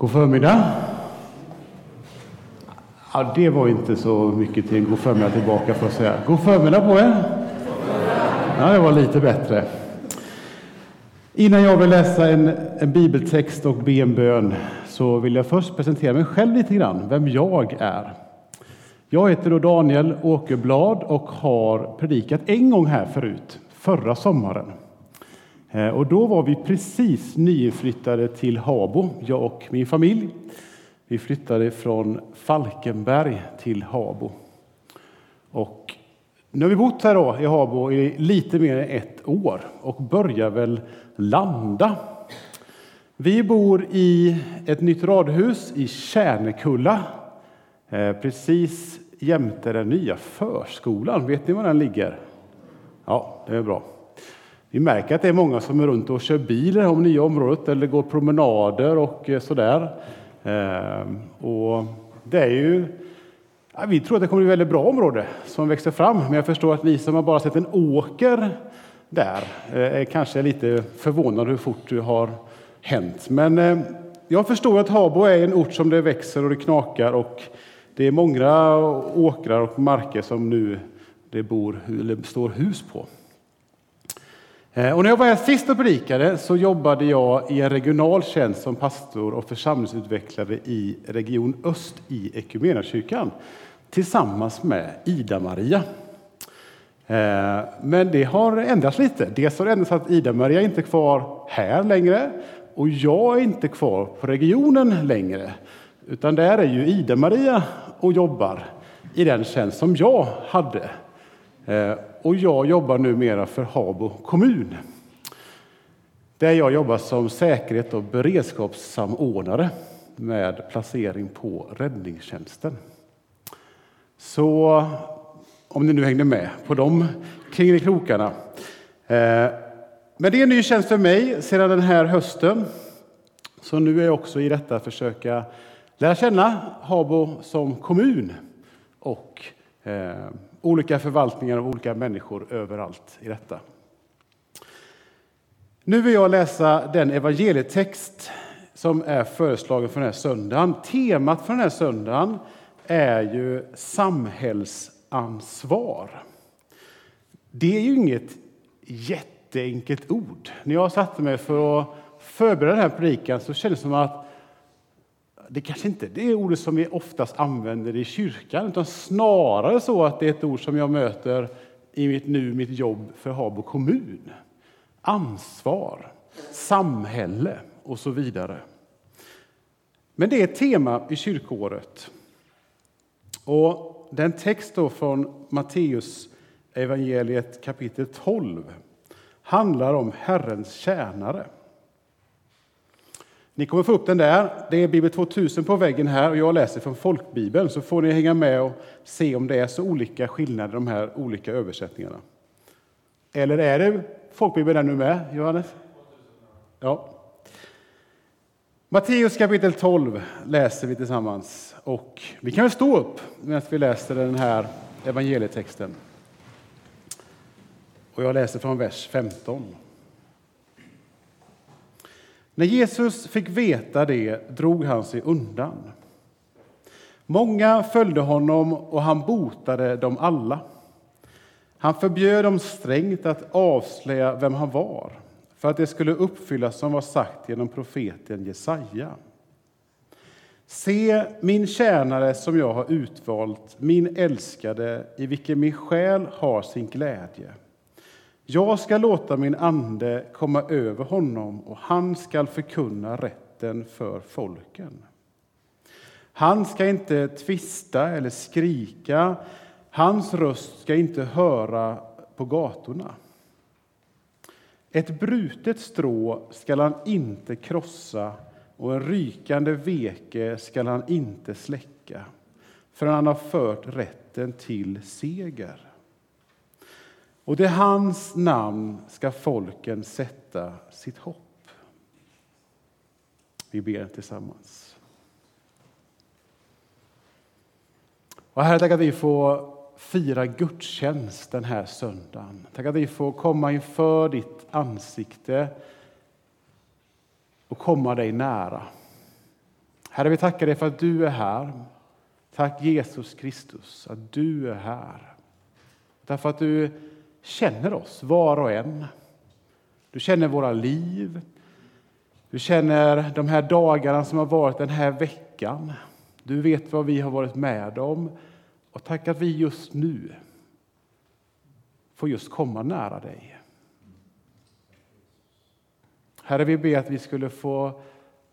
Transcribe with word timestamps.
God 0.00 0.10
förmiddag. 0.10 0.72
Ja, 3.12 3.32
det 3.34 3.48
var 3.48 3.68
inte 3.68 3.96
så 3.96 4.28
mycket 4.28 4.68
till 4.68 4.76
en 4.76 4.84
god 4.84 4.98
förmiddag 4.98 5.30
tillbaka 5.30 5.74
för 5.74 5.86
att 5.86 5.92
säga. 5.92 6.14
God 6.26 6.40
förmiddag 6.40 6.80
på 6.80 6.98
er. 6.98 7.24
Ja, 8.58 8.72
det 8.72 8.78
var 8.78 8.92
lite 8.92 9.20
bättre. 9.20 9.64
Innan 11.34 11.62
jag 11.62 11.76
vill 11.76 11.90
läsa 11.90 12.28
en, 12.30 12.48
en 12.78 12.92
bibeltext 12.92 13.66
och 13.66 13.76
be 13.76 13.92
en 13.92 14.14
bön 14.14 14.54
så 14.86 15.18
vill 15.18 15.34
jag 15.34 15.46
först 15.46 15.76
presentera 15.76 16.12
mig 16.12 16.24
själv 16.24 16.54
lite 16.54 16.74
grann, 16.74 17.08
vem 17.08 17.28
jag 17.28 17.76
är. 17.78 18.12
Jag 19.08 19.30
heter 19.30 19.50
då 19.50 19.58
Daniel 19.58 20.16
Åkerblad 20.22 21.02
och 21.02 21.28
har 21.28 21.96
predikat 21.98 22.40
en 22.46 22.70
gång 22.70 22.86
här 22.86 23.06
förut, 23.06 23.60
förra 23.72 24.14
sommaren. 24.14 24.72
Eh, 25.72 25.88
och 25.88 26.06
då 26.06 26.26
var 26.26 26.42
vi 26.42 26.54
precis 26.54 27.36
nyinflyttade 27.36 28.28
till 28.28 28.58
Habo, 28.58 29.08
jag 29.20 29.42
och 29.42 29.66
min 29.70 29.86
familj. 29.86 30.28
Vi 31.08 31.18
flyttade 31.18 31.70
från 31.70 32.20
Falkenberg 32.34 33.42
till 33.58 33.82
Habo. 33.82 34.32
Och 35.50 35.94
nu 36.50 36.64
har 36.64 36.70
vi 36.70 36.76
bott 36.76 37.02
här 37.02 37.14
då, 37.14 37.36
i 37.40 37.46
Habo 37.46 37.92
i 37.92 38.14
lite 38.18 38.58
mer 38.58 38.76
än 38.76 38.88
ett 38.88 39.28
år 39.28 39.60
och 39.80 40.02
börjar 40.02 40.50
väl 40.50 40.80
landa. 41.16 41.96
Vi 43.16 43.42
bor 43.42 43.86
i 43.90 44.36
ett 44.66 44.80
nytt 44.80 45.04
radhus 45.04 45.72
i 45.76 45.86
Kärnekulla, 45.88 47.02
eh, 47.88 48.12
precis 48.12 49.00
jämte 49.18 49.72
den 49.72 49.88
nya 49.88 50.16
förskolan. 50.16 51.26
Vet 51.26 51.48
ni 51.48 51.54
var 51.54 51.62
den 51.62 51.78
ligger? 51.78 52.18
Ja, 53.04 53.44
det 53.46 53.56
är 53.56 53.62
bra. 53.62 53.82
Vi 54.72 54.80
märker 54.80 55.14
att 55.14 55.22
det 55.22 55.28
är 55.28 55.32
många 55.32 55.60
som 55.60 55.80
är 55.80 55.86
runt 55.86 56.10
och 56.10 56.20
kör 56.20 56.38
bil 56.38 56.76
i 56.76 56.80
det 56.80 56.92
nya 56.92 57.22
området 57.22 57.68
eller 57.68 57.86
går 57.86 58.02
promenader 58.02 58.98
och 58.98 59.30
eh, 59.30 59.40
sådär. 59.40 59.94
Eh, 60.42 61.46
och 61.46 61.84
det 62.24 62.38
är 62.38 62.50
ju, 62.50 62.84
ja, 63.72 63.80
vi 63.88 64.00
tror 64.00 64.16
att 64.16 64.22
det 64.22 64.28
kommer 64.28 64.42
bli 64.42 64.48
ett 64.48 64.52
väldigt 64.52 64.68
bra 64.68 64.84
område 64.84 65.26
som 65.46 65.68
växer 65.68 65.90
fram, 65.90 66.18
men 66.18 66.32
jag 66.32 66.46
förstår 66.46 66.74
att 66.74 66.82
ni 66.82 66.98
som 66.98 67.14
har 67.14 67.22
bara 67.22 67.40
sett 67.40 67.56
en 67.56 67.66
åker 67.72 68.50
där 69.08 69.42
eh, 69.72 70.00
är 70.00 70.04
kanske 70.04 70.42
lite 70.42 70.82
förvånade 70.98 71.50
hur 71.50 71.56
fort 71.56 71.88
det 71.88 72.00
har 72.00 72.30
hänt. 72.80 73.30
Men 73.30 73.82
jag 74.28 74.46
förstår 74.46 74.78
att 74.78 74.88
Habo 74.88 75.24
är 75.24 75.44
en 75.44 75.54
ort 75.54 75.72
som 75.72 75.90
det 75.90 76.02
växer 76.02 76.44
och 76.44 76.50
det 76.50 76.56
knakar 76.56 77.12
och 77.12 77.42
det 77.96 78.06
är 78.06 78.10
många 78.10 78.76
åkrar 79.14 79.60
och 79.60 79.78
marker 79.78 80.22
som 80.22 80.50
nu 80.50 80.78
det 81.30 81.42
bor, 81.42 81.80
eller 81.88 82.16
står 82.22 82.48
hus 82.48 82.84
på. 82.92 83.06
Eh, 84.74 84.96
och 84.96 85.02
när 85.02 85.10
jag 85.10 85.16
var 85.16 85.26
här 85.26 85.36
sist 85.36 85.70
och 85.70 85.76
predikade 85.76 86.38
så 86.38 86.56
jobbade 86.56 87.04
jag 87.04 87.50
i 87.50 87.60
en 87.60 87.70
regional 87.70 88.22
tjänst 88.22 88.62
som 88.62 88.76
pastor 88.76 89.34
och 89.34 89.48
församlingsutvecklare 89.48 90.54
i 90.54 90.96
Region 91.06 91.56
Öst 91.64 92.02
i 92.08 92.38
Equmeniakyrkan 92.38 93.30
tillsammans 93.90 94.62
med 94.62 94.90
Ida-Maria. 95.04 95.82
Eh, 97.06 97.60
men 97.82 98.10
det 98.12 98.24
har 98.24 98.56
ändrats 98.56 98.98
lite. 98.98 99.28
Dels 99.36 99.58
har 99.58 99.66
det 99.66 99.72
ändrats 99.72 99.92
att 99.92 100.10
Ida-Maria 100.10 100.60
inte 100.60 100.80
är 100.80 100.82
kvar 100.82 101.46
här 101.48 101.84
längre 101.84 102.30
och 102.74 102.88
jag 102.88 103.38
är 103.38 103.42
inte 103.42 103.68
kvar 103.68 104.04
på 104.04 104.26
regionen 104.26 105.06
längre. 105.06 105.52
Utan 106.08 106.34
där 106.34 106.58
är 106.58 106.68
ju 106.72 106.86
Ida-Maria 106.86 107.62
och 108.00 108.12
jobbar 108.12 108.64
i 109.14 109.24
den 109.24 109.44
tjänst 109.44 109.78
som 109.78 109.96
jag 109.96 110.26
hade. 110.48 110.90
Eh, 111.66 111.94
och 112.22 112.36
jag 112.36 112.66
jobbar 112.66 112.98
numera 112.98 113.46
för 113.46 113.62
Habo 113.62 114.08
kommun. 114.08 114.76
Där 116.38 116.52
jag 116.52 116.72
jobbar 116.72 116.98
som 116.98 117.30
säkerhet 117.30 117.94
och 117.94 118.02
beredskapssamordnare 118.02 119.70
med 120.16 120.70
placering 120.70 121.28
på 121.28 121.66
räddningstjänsten. 121.76 122.76
Så 124.18 124.84
om 125.68 125.86
ni 125.86 125.92
nu 125.92 126.04
hängde 126.04 126.24
med 126.24 126.48
på 126.66 126.74
de 126.74 127.06
krokarna. 127.78 128.26
Eh, 129.06 129.48
men 130.16 130.32
det 130.32 130.38
är 130.38 130.42
en 130.42 130.48
ny 130.48 130.62
tjänst 130.62 130.88
för 130.88 130.98
mig 130.98 131.42
sedan 131.42 131.70
den 131.70 131.80
här 131.80 132.04
hösten. 132.04 132.64
Så 133.60 133.78
nu 133.78 134.00
är 134.00 134.04
jag 134.04 134.14
också 134.14 134.40
i 134.40 134.48
detta 134.48 134.80
försöka 134.80 135.44
lära 135.98 136.14
känna 136.14 136.60
Habo 136.82 137.42
som 137.42 137.76
kommun 137.76 138.32
och 138.98 139.42
eh, 139.82 140.14
olika 140.60 140.98
förvaltningar 140.98 141.58
av 141.58 141.68
olika 141.68 141.94
människor 141.94 142.52
överallt 142.52 143.18
i 143.20 143.28
detta. 143.28 143.60
Nu 145.84 146.02
vill 146.02 146.14
jag 146.14 146.30
läsa 146.30 146.86
den 146.86 147.10
evangelietext 147.10 148.30
som 148.74 149.02
är 149.06 149.24
föreslagen 149.24 149.88
för 149.88 150.00
den 150.00 150.06
här 150.06 150.12
söndagen. 150.12 150.74
Temat 150.84 151.46
för 151.46 151.52
den 151.52 151.62
här 151.62 151.68
söndagen 151.68 152.38
är 152.86 153.22
ju 153.22 153.66
samhällsansvar. 153.74 156.24
Det 157.50 157.76
är 157.76 157.80
ju 157.80 157.94
inget 157.94 158.30
jätteenkelt 158.86 160.10
ord. 160.10 160.50
När 160.64 160.74
jag 160.74 160.92
satte 160.92 161.22
mig 161.22 161.38
för 161.38 161.80
att 161.80 161.86
förbereda 162.18 162.74
den 162.74 162.82
här 162.82 162.88
predikan 162.88 163.40
så 163.40 163.54
kändes 163.54 163.80
det 163.80 163.82
som 163.82 163.94
att 163.94 164.29
det 165.52 165.60
kanske 165.60 165.88
inte 165.88 166.06
är 166.06 166.10
det 166.10 166.34
ordet 166.34 166.58
som 166.58 166.76
vi 166.76 166.86
oftast 166.86 167.40
använder 167.40 167.96
i 167.96 168.04
kyrkan, 168.04 168.66
utan 168.66 168.86
snarare 168.86 169.80
så 169.80 170.04
att 170.04 170.20
det 170.20 170.26
är 170.26 170.30
ett 170.30 170.44
ord 170.44 170.64
som 170.64 170.76
jag 170.76 170.90
möter 170.90 171.48
i 171.92 172.08
mitt 172.08 172.26
nu, 172.26 172.54
mitt 172.54 172.70
jobb 172.70 173.12
för 173.16 173.30
Habo 173.30 173.62
kommun. 173.62 174.30
Ansvar, 175.00 176.12
samhälle 176.50 177.58
och 177.82 177.98
så 177.98 178.10
vidare. 178.10 178.58
Men 180.14 180.28
det 180.28 180.40
är 180.40 180.44
ett 180.44 180.54
tema 180.54 181.06
i 181.10 181.16
kyrkåret. 181.16 182.10
Och 183.44 184.08
den 184.10 184.32
text 184.32 184.74
då 184.74 184.88
från 184.88 185.46
Matteus 185.48 186.28
evangeliet 186.74 187.64
kapitel 187.64 188.06
12 188.06 188.72
handlar 189.42 189.94
om 189.94 190.12
Herrens 190.18 190.72
tjänare. 190.72 191.46
Ni 193.60 193.66
kommer 193.66 193.82
få 193.82 193.92
upp 193.92 194.06
den 194.06 194.18
där. 194.18 194.66
Det 194.70 194.76
är 194.76 194.88
Bibel 194.88 195.10
2000 195.10 195.64
på 195.64 195.76
väggen 195.76 196.06
här 196.06 196.30
och 196.30 196.36
jag 196.36 196.54
läser 196.54 196.80
från 196.80 196.96
folkbibeln 196.96 197.70
så 197.70 197.80
får 197.80 198.02
ni 198.02 198.12
hänga 198.12 198.34
med 198.34 198.62
och 198.62 198.72
se 199.04 199.36
om 199.36 199.46
det 199.46 199.56
är 199.56 199.66
så 199.66 199.82
olika 199.82 200.28
skillnader 200.28 200.68
i 200.68 200.74
de 200.74 200.86
här 200.86 201.18
olika 201.18 201.52
översättningarna. 201.52 202.16
Eller 203.32 203.58
är 203.58 203.78
det 203.78 204.02
folkbibeln 204.32 204.76
där 204.76 204.82
nu 204.82 204.96
med, 204.96 205.20
Johannes? 205.34 205.66
Ja. 206.78 207.08
Matteus 208.88 209.36
kapitel 209.36 209.72
12 209.72 210.22
läser 210.46 210.86
vi 210.86 210.96
tillsammans 210.96 211.74
och 211.84 212.22
vi 212.40 212.52
kan 212.52 212.64
väl 212.64 212.70
stå 212.70 212.96
upp 212.96 213.20
medan 213.40 213.62
vi 213.70 213.78
läser 213.78 214.14
den 214.14 214.34
här 214.34 214.66
evangelietexten. 215.04 215.94
Och 218.14 218.24
jag 218.24 218.34
läser 218.34 218.58
från 218.58 218.78
vers 218.78 219.08
15. 219.08 219.64
När 222.60 222.66
Jesus 222.66 223.26
fick 223.26 223.48
veta 223.48 224.04
det 224.04 224.56
drog 224.56 224.84
han 224.84 225.04
sig 225.04 225.20
undan. 225.20 225.92
Många 227.26 227.82
följde 227.82 228.20
honom 228.20 228.72
och 228.72 229.02
han 229.02 229.20
botade 229.20 229.96
dem 229.96 230.18
alla. 230.18 230.60
Han 231.78 231.94
förbjöd 231.94 232.44
dem 232.44 232.58
strängt 232.58 233.26
att 233.26 233.54
avslöja 233.54 234.34
vem 234.34 234.54
han 234.54 234.70
var 234.70 235.12
för 235.56 235.70
att 235.70 235.76
det 235.76 235.86
skulle 235.86 236.12
uppfyllas 236.12 236.78
som 236.78 236.92
var 236.92 237.00
sagt 237.00 237.48
genom 237.48 237.68
profeten 237.68 238.44
Jesaja. 238.44 239.10
Se, 240.66 241.24
min 241.40 241.66
tjänare 241.66 242.34
som 242.34 242.58
jag 242.58 242.72
har 242.72 242.92
utvalt, 242.92 243.76
min 243.78 244.16
älskade, 244.16 245.06
i 245.16 245.26
vilken 245.26 245.60
min 245.60 245.72
själ 245.72 246.26
har 246.32 246.62
sin 246.62 246.86
glädje. 246.86 247.50
Jag 248.52 248.78
ska 248.80 248.98
låta 248.98 249.36
min 249.36 249.54
ande 249.54 250.26
komma 250.32 250.62
över 250.62 251.04
honom 251.04 251.60
och 251.60 251.76
han 251.76 252.16
skall 252.16 252.46
förkunna 252.46 253.16
rätten 253.16 253.84
för 253.84 254.20
folken. 254.20 255.04
Han 256.32 256.64
ska 256.64 256.88
inte 256.88 257.28
tvista 257.28 258.08
eller 258.08 258.30
skrika, 258.30 259.36
hans 259.90 260.34
röst 260.34 260.80
ska 260.80 260.94
inte 260.94 261.22
höra 261.22 261.98
på 262.36 262.44
gatorna. 262.44 263.14
Ett 264.90 265.20
brutet 265.20 265.80
strå 265.80 266.48
skall 266.50 266.80
han 266.80 266.94
inte 267.06 267.56
krossa 267.56 268.32
och 268.76 268.94
en 268.94 269.02
rykande 269.02 269.72
veke 269.72 270.58
skall 270.58 270.86
han 270.86 271.02
inte 271.08 271.54
släcka 271.54 272.24
förrän 272.92 273.14
han 273.14 273.26
har 273.26 273.34
fört 273.34 273.86
rätten 273.86 274.52
till 274.52 275.02
seger. 275.02 275.89
Och 277.50 277.56
det 277.56 277.68
hans 277.68 278.36
namn 278.36 279.00
ska 279.08 279.32
folken 279.32 280.04
sätta 280.04 280.72
sitt 280.90 281.18
hopp. 281.18 281.68
Vi 283.70 283.80
ber 283.80 284.06
tillsammans. 284.06 284.96
Och 288.52 288.64
Herre, 288.64 288.78
tack 288.78 288.92
att 288.92 289.00
vi 289.00 289.12
får 289.12 289.74
fira 289.96 290.46
gudstjänst 290.46 291.50
den 291.50 291.64
här 291.64 291.84
söndagen. 291.84 292.66
Tack 292.72 292.86
att 292.86 292.94
vi 292.94 293.06
får 293.06 293.32
komma 293.32 293.72
inför 293.72 294.28
ditt 294.28 294.66
ansikte 294.70 295.68
och 297.68 297.78
komma 297.78 298.14
dig 298.14 298.32
nära. 298.32 298.82
Herre, 300.10 300.28
vi 300.28 300.36
tackar 300.36 300.66
dig 300.66 300.74
för 300.74 300.86
att 300.86 300.98
du 300.98 301.26
är 301.26 301.30
här. 301.30 301.72
Tack 302.54 302.82
Jesus 302.82 303.34
Kristus 303.34 304.06
att 304.06 304.32
du 304.32 304.70
är 304.70 304.74
här. 304.74 305.34
Därför 306.26 306.48
att 306.48 306.58
du 306.58 306.90
känner 307.42 307.92
oss 307.92 308.22
var 308.22 308.56
och 308.56 308.72
en. 308.72 309.04
Du 310.10 310.20
känner 310.20 310.48
våra 310.48 310.72
liv. 310.72 311.40
Du 312.50 312.58
känner 312.58 313.32
de 313.34 313.48
här 313.48 313.62
dagarna 313.62 314.24
som 314.24 314.38
har 314.38 314.46
varit 314.46 314.78
den 314.78 314.88
här 314.88 315.10
veckan. 315.10 315.92
Du 316.42 316.62
vet 316.62 316.92
vad 316.92 317.06
vi 317.06 317.20
har 317.20 317.30
varit 317.30 317.54
med 317.54 317.98
om. 317.98 318.30
Och 318.92 319.04
tack 319.04 319.28
att 319.28 319.40
vi 319.40 319.56
just 319.56 319.94
nu 319.94 320.32
får 322.14 322.28
just 322.28 322.50
komma 322.50 322.82
nära 322.82 323.20
dig. 323.20 323.56
Herre, 326.42 326.64
vi 326.64 326.78
ber 326.78 326.98
att 326.98 327.10
vi 327.10 327.18
skulle 327.18 327.50
få 327.50 328.00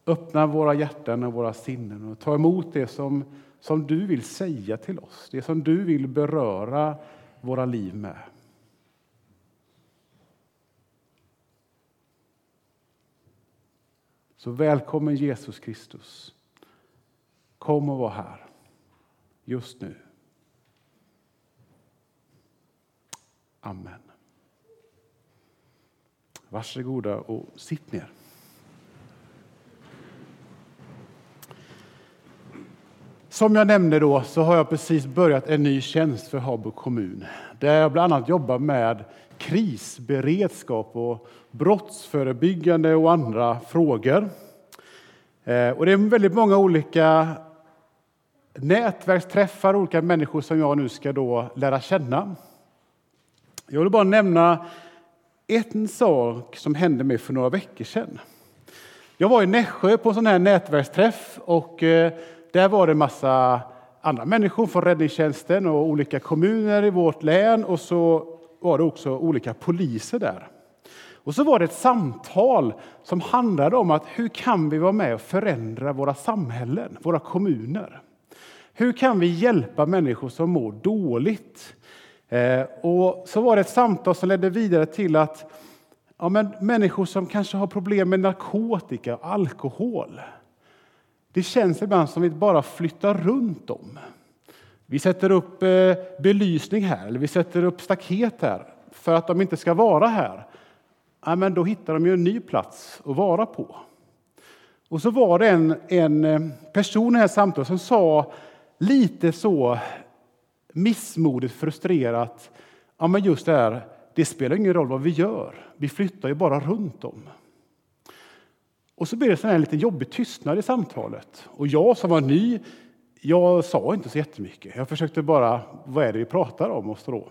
öppna 0.07 0.45
våra 0.45 0.73
hjärtan 0.73 1.23
och 1.23 1.33
våra 1.33 1.53
sinnen 1.53 2.11
och 2.11 2.19
ta 2.19 2.35
emot 2.35 2.73
det 2.73 2.87
som, 2.87 3.23
som 3.59 3.87
du 3.87 4.05
vill 4.07 4.23
säga 4.23 4.77
till 4.77 4.99
oss, 4.99 5.29
det 5.31 5.41
som 5.41 5.63
du 5.63 5.83
vill 5.83 6.07
beröra 6.07 6.95
våra 7.41 7.65
liv 7.65 7.95
med. 7.95 8.17
Så 14.37 14.51
välkommen 14.51 15.15
Jesus 15.15 15.59
Kristus. 15.59 16.33
Kom 17.57 17.89
och 17.89 17.97
var 17.97 18.09
här 18.09 18.45
just 19.45 19.81
nu. 19.81 19.95
Amen. 23.59 23.99
Varsågoda 26.49 27.17
och 27.17 27.45
sitt 27.55 27.91
ner. 27.91 28.11
Som 33.29 33.55
jag 33.55 33.67
nämnde 33.67 33.99
då 33.99 34.23
så 34.23 34.41
har 34.41 34.55
jag 34.55 34.69
precis 34.69 35.05
börjat 35.05 35.47
en 35.47 35.63
ny 35.63 35.81
tjänst 35.81 36.27
för 36.27 36.37
Habo 36.37 36.71
kommun 36.71 37.25
där 37.59 37.81
jag 37.81 37.91
bland 37.91 38.13
annat 38.13 38.29
jobbar 38.29 38.59
med 38.59 39.05
krisberedskap 39.37 40.95
och 40.95 41.27
brottsförebyggande 41.51 42.95
och 42.95 43.11
andra 43.11 43.59
frågor. 43.59 44.29
Eh, 45.43 45.69
och 45.69 45.85
det 45.85 45.91
är 45.91 46.09
väldigt 46.09 46.33
många 46.33 46.57
olika 46.57 47.27
nätverksträffar, 48.53 49.75
olika 49.75 50.01
människor 50.01 50.41
som 50.41 50.59
jag 50.59 50.77
nu 50.77 50.89
ska 50.89 51.13
då 51.13 51.51
lära 51.55 51.81
känna. 51.81 52.35
Jag 53.67 53.79
vill 53.79 53.89
bara 53.89 54.03
nämna 54.03 54.65
en 55.47 55.87
sak 55.87 56.55
som 56.55 56.75
hände 56.75 57.03
mig 57.03 57.17
för 57.17 57.33
några 57.33 57.49
veckor 57.49 57.85
sedan. 57.85 58.19
Jag 59.17 59.29
var 59.29 59.43
i 59.43 59.45
Nässjö 59.45 59.97
på 59.97 60.09
en 60.09 60.15
sån 60.15 60.27
här 60.27 60.39
nätverksträff 60.39 61.39
och 61.45 61.83
eh, 61.83 62.13
där 62.51 62.69
var 62.69 62.87
det 62.87 62.91
en 62.91 62.97
massa 62.97 63.61
andra 64.01 64.25
människor 64.25 64.67
från 64.67 64.81
räddningstjänsten 64.81 65.65
och 65.65 65.87
olika 65.87 66.19
kommuner 66.19 66.83
i 66.83 66.89
vårt 66.89 67.23
län 67.23 67.63
och 67.65 67.79
så 67.79 68.33
var 68.59 68.77
det 68.77 68.83
också 68.83 69.17
olika 69.17 69.53
poliser 69.53 70.19
där. 70.19 70.47
Och 71.27 71.35
så 71.35 71.43
var 71.43 71.59
det 71.59 71.65
ett 71.65 71.73
samtal 71.73 72.73
som 73.03 73.21
handlade 73.21 73.77
om 73.77 73.91
att 73.91 74.03
hur 74.05 74.27
kan 74.27 74.69
vi 74.69 74.77
vara 74.77 74.91
med 74.91 75.13
och 75.13 75.21
förändra 75.21 75.93
våra 75.93 76.13
samhällen, 76.13 76.97
våra 77.01 77.19
kommuner? 77.19 78.01
Hur 78.73 78.93
kan 78.93 79.19
vi 79.19 79.27
hjälpa 79.27 79.85
människor 79.85 80.29
som 80.29 80.49
mår 80.49 80.71
dåligt? 80.71 81.75
Eh, 82.29 82.61
och 82.81 83.23
så 83.27 83.41
var 83.41 83.55
det 83.55 83.61
ett 83.61 83.69
samtal 83.69 84.15
som 84.15 84.29
ledde 84.29 84.49
vidare 84.49 84.85
till 84.85 85.15
att 85.15 85.51
ja, 86.17 86.29
men 86.29 86.47
människor 86.61 87.05
som 87.05 87.25
kanske 87.25 87.57
har 87.57 87.67
problem 87.67 88.09
med 88.09 88.19
narkotika 88.19 89.15
och 89.15 89.27
alkohol. 89.27 90.21
Det 91.33 91.43
känns 91.43 91.81
ibland 91.81 92.09
som 92.09 92.23
att 92.23 92.31
vi 92.31 92.35
bara 92.35 92.61
flyttar 92.61 93.13
runt 93.13 93.67
dem. 93.67 93.99
Vi 94.85 94.99
sätter 94.99 95.31
upp 95.31 95.63
eh, 95.63 95.93
belysning 96.23 96.83
här, 96.83 97.07
eller 97.07 97.19
vi 97.19 97.27
sätter 97.27 97.63
upp 97.63 97.81
staket 97.81 98.41
här 98.41 98.65
för 98.91 99.13
att 99.13 99.27
de 99.27 99.41
inte 99.41 99.57
ska 99.57 99.73
vara 99.73 100.07
här. 100.07 100.46
Ja, 101.27 101.35
men 101.35 101.53
då 101.53 101.63
hittar 101.63 101.93
de 101.93 102.05
ju 102.05 102.13
en 102.13 102.23
ny 102.23 102.39
plats 102.39 103.01
att 103.05 103.15
vara 103.15 103.45
på. 103.45 103.75
Och 104.89 105.01
så 105.01 105.11
var 105.11 105.39
det 105.39 105.49
en, 105.49 105.75
en 105.87 106.25
eh, 106.25 106.39
person 106.73 107.07
i 107.07 107.13
det 107.13 107.19
här 107.19 107.27
samtalet 107.27 107.67
som 107.67 107.79
sa 107.79 108.31
lite 108.77 109.31
så 109.31 109.79
missmodigt 110.73 111.53
frustrerat, 111.53 112.51
ja 112.97 113.07
men 113.07 113.23
just 113.23 113.45
det 113.45 113.51
här, 113.51 113.81
det 114.15 114.25
spelar 114.25 114.55
ingen 114.55 114.73
roll 114.73 114.87
vad 114.87 115.01
vi 115.01 115.09
gör, 115.09 115.55
vi 115.77 115.89
flyttar 115.89 116.29
ju 116.29 116.35
bara 116.35 116.59
runt 116.59 117.03
om. 117.03 117.29
Och 118.95 119.07
så 119.07 119.15
blev 119.15 119.37
det 119.37 119.43
en 119.43 119.61
lite 119.61 119.77
jobbig 119.77 120.09
tystnad 120.09 120.59
i 120.59 120.61
samtalet. 120.61 121.47
Och 121.47 121.67
jag 121.67 121.97
som 121.97 122.09
var 122.09 122.21
ny, 122.21 122.59
jag 123.21 123.65
sa 123.65 123.93
inte 123.93 124.09
så 124.09 124.17
jättemycket. 124.17 124.75
Jag 124.75 124.89
försökte 124.89 125.21
bara, 125.21 125.61
vad 125.85 126.05
är 126.05 126.13
det 126.13 126.19
vi 126.19 126.25
pratar 126.25 126.69
om? 126.69 126.89
Och 126.89 126.99
så 126.99 127.27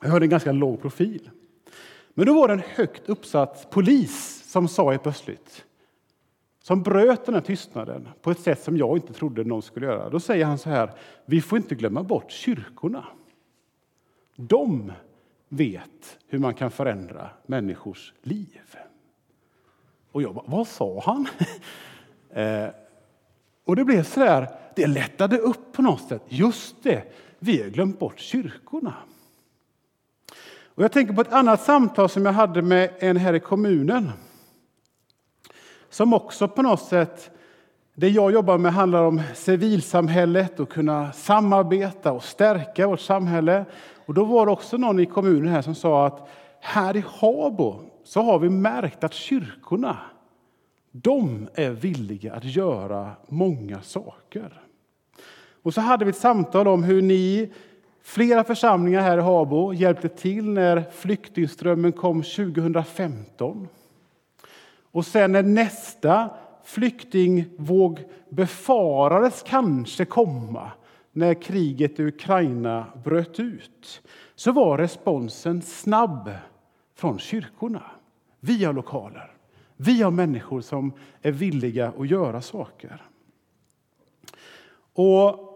Jag 0.00 0.08
hörde 0.08 0.24
en 0.24 0.30
ganska 0.30 0.52
låg 0.52 0.82
profil. 0.82 1.30
Men 2.18 2.26
då 2.26 2.34
var 2.34 2.48
det 2.48 2.54
en 2.54 2.62
högt 2.74 3.08
uppsatt 3.08 3.70
polis 3.70 4.44
som 4.50 4.68
sa 4.68 4.90
helt 4.90 5.02
plötsligt, 5.02 5.64
som 6.62 6.82
bröt 6.82 7.26
den 7.26 7.34
här 7.34 7.42
tystnaden 7.42 8.08
på 8.22 8.30
ett 8.30 8.40
sätt 8.40 8.62
som 8.62 8.76
jag 8.76 8.96
inte 8.96 9.12
trodde 9.12 9.44
någon 9.44 9.62
skulle 9.62 9.86
göra. 9.86 10.10
Då 10.10 10.20
säger 10.20 10.44
han 10.44 10.58
så 10.58 10.70
här, 10.70 10.90
vi 11.26 11.40
får 11.40 11.58
inte 11.58 11.74
glömma 11.74 12.02
bort 12.02 12.30
kyrkorna. 12.30 13.04
De 14.36 14.92
vet 15.48 16.18
hur 16.26 16.38
man 16.38 16.54
kan 16.54 16.70
förändra 16.70 17.30
människors 17.46 18.12
liv. 18.22 18.76
Och 20.12 20.22
jag 20.22 20.34
bara, 20.34 20.44
vad 20.46 20.68
sa 20.68 21.02
han? 21.04 21.26
eh, 22.44 22.70
och 23.64 23.76
det 23.76 23.84
blev 23.84 24.02
så 24.02 24.20
där, 24.20 24.48
det 24.76 24.86
lättade 24.86 25.38
upp 25.38 25.72
på 25.72 25.82
något 25.82 26.08
sätt. 26.08 26.22
Just 26.28 26.82
det, 26.82 27.02
vi 27.38 27.62
har 27.62 27.68
glömt 27.68 27.98
bort 27.98 28.18
kyrkorna. 28.18 28.94
Och 30.78 30.84
jag 30.84 30.92
tänker 30.92 31.14
på 31.14 31.20
ett 31.20 31.32
annat 31.32 31.62
samtal 31.62 32.08
som 32.08 32.26
jag 32.26 32.32
hade 32.32 32.62
med 32.62 32.90
en 32.98 33.16
här 33.16 33.34
i 33.34 33.40
kommunen. 33.40 34.10
Som 35.90 36.12
också 36.12 36.48
på 36.48 36.62
något 36.62 36.82
sätt, 36.82 37.30
det 37.94 38.08
jag 38.08 38.32
jobbar 38.32 38.58
med 38.58 38.72
handlar 38.72 39.02
om 39.02 39.22
civilsamhället 39.34 40.60
och 40.60 40.68
kunna 40.68 41.12
samarbeta 41.12 42.12
och 42.12 42.24
stärka 42.24 42.86
vårt 42.86 43.00
samhälle. 43.00 43.64
Och 44.06 44.14
då 44.14 44.24
var 44.24 44.46
det 44.46 44.52
också 44.52 44.76
någon 44.76 45.00
i 45.00 45.06
kommunen 45.06 45.52
här 45.52 45.62
som 45.62 45.74
sa 45.74 46.06
att 46.06 46.28
här 46.60 46.96
i 46.96 47.04
Habo 47.20 47.80
så 48.04 48.22
har 48.22 48.38
vi 48.38 48.48
märkt 48.48 49.04
att 49.04 49.14
kyrkorna, 49.14 49.96
de 50.92 51.48
är 51.54 51.70
villiga 51.70 52.34
att 52.34 52.44
göra 52.44 53.10
många 53.28 53.82
saker. 53.82 54.62
Och 55.62 55.74
så 55.74 55.80
hade 55.80 56.04
vi 56.04 56.10
ett 56.10 56.16
samtal 56.16 56.68
om 56.68 56.82
hur 56.82 57.02
ni, 57.02 57.52
flera 58.02 58.44
församlingar 58.44 59.00
här 59.00 59.18
i 59.18 59.20
Habo, 59.20 59.72
hjälpte 59.72 60.08
till 60.08 60.50
när 60.50 60.84
flyktingströmmen 60.92 61.92
kom 61.92 62.22
2015. 62.22 63.68
Och 64.90 65.06
sen 65.06 65.32
när 65.32 65.42
nästa 65.42 66.30
flyktingvåg 66.64 68.04
befarades 68.28 69.42
kanske 69.46 70.04
komma 70.04 70.70
när 71.12 71.34
kriget 71.34 72.00
i 72.00 72.04
Ukraina 72.04 72.86
bröt 73.04 73.40
ut, 73.40 74.02
så 74.34 74.52
var 74.52 74.78
responsen 74.78 75.62
snabb 75.62 76.30
från 76.94 77.18
kyrkorna. 77.18 77.82
Vi 78.40 78.64
har 78.64 78.72
lokaler. 78.72 79.32
Vi 79.76 80.02
har 80.02 80.10
människor 80.10 80.60
som 80.60 80.92
är 81.22 81.32
villiga 81.32 81.92
att 81.98 82.10
göra 82.10 82.42
saker. 82.42 83.02
Och 84.92 85.47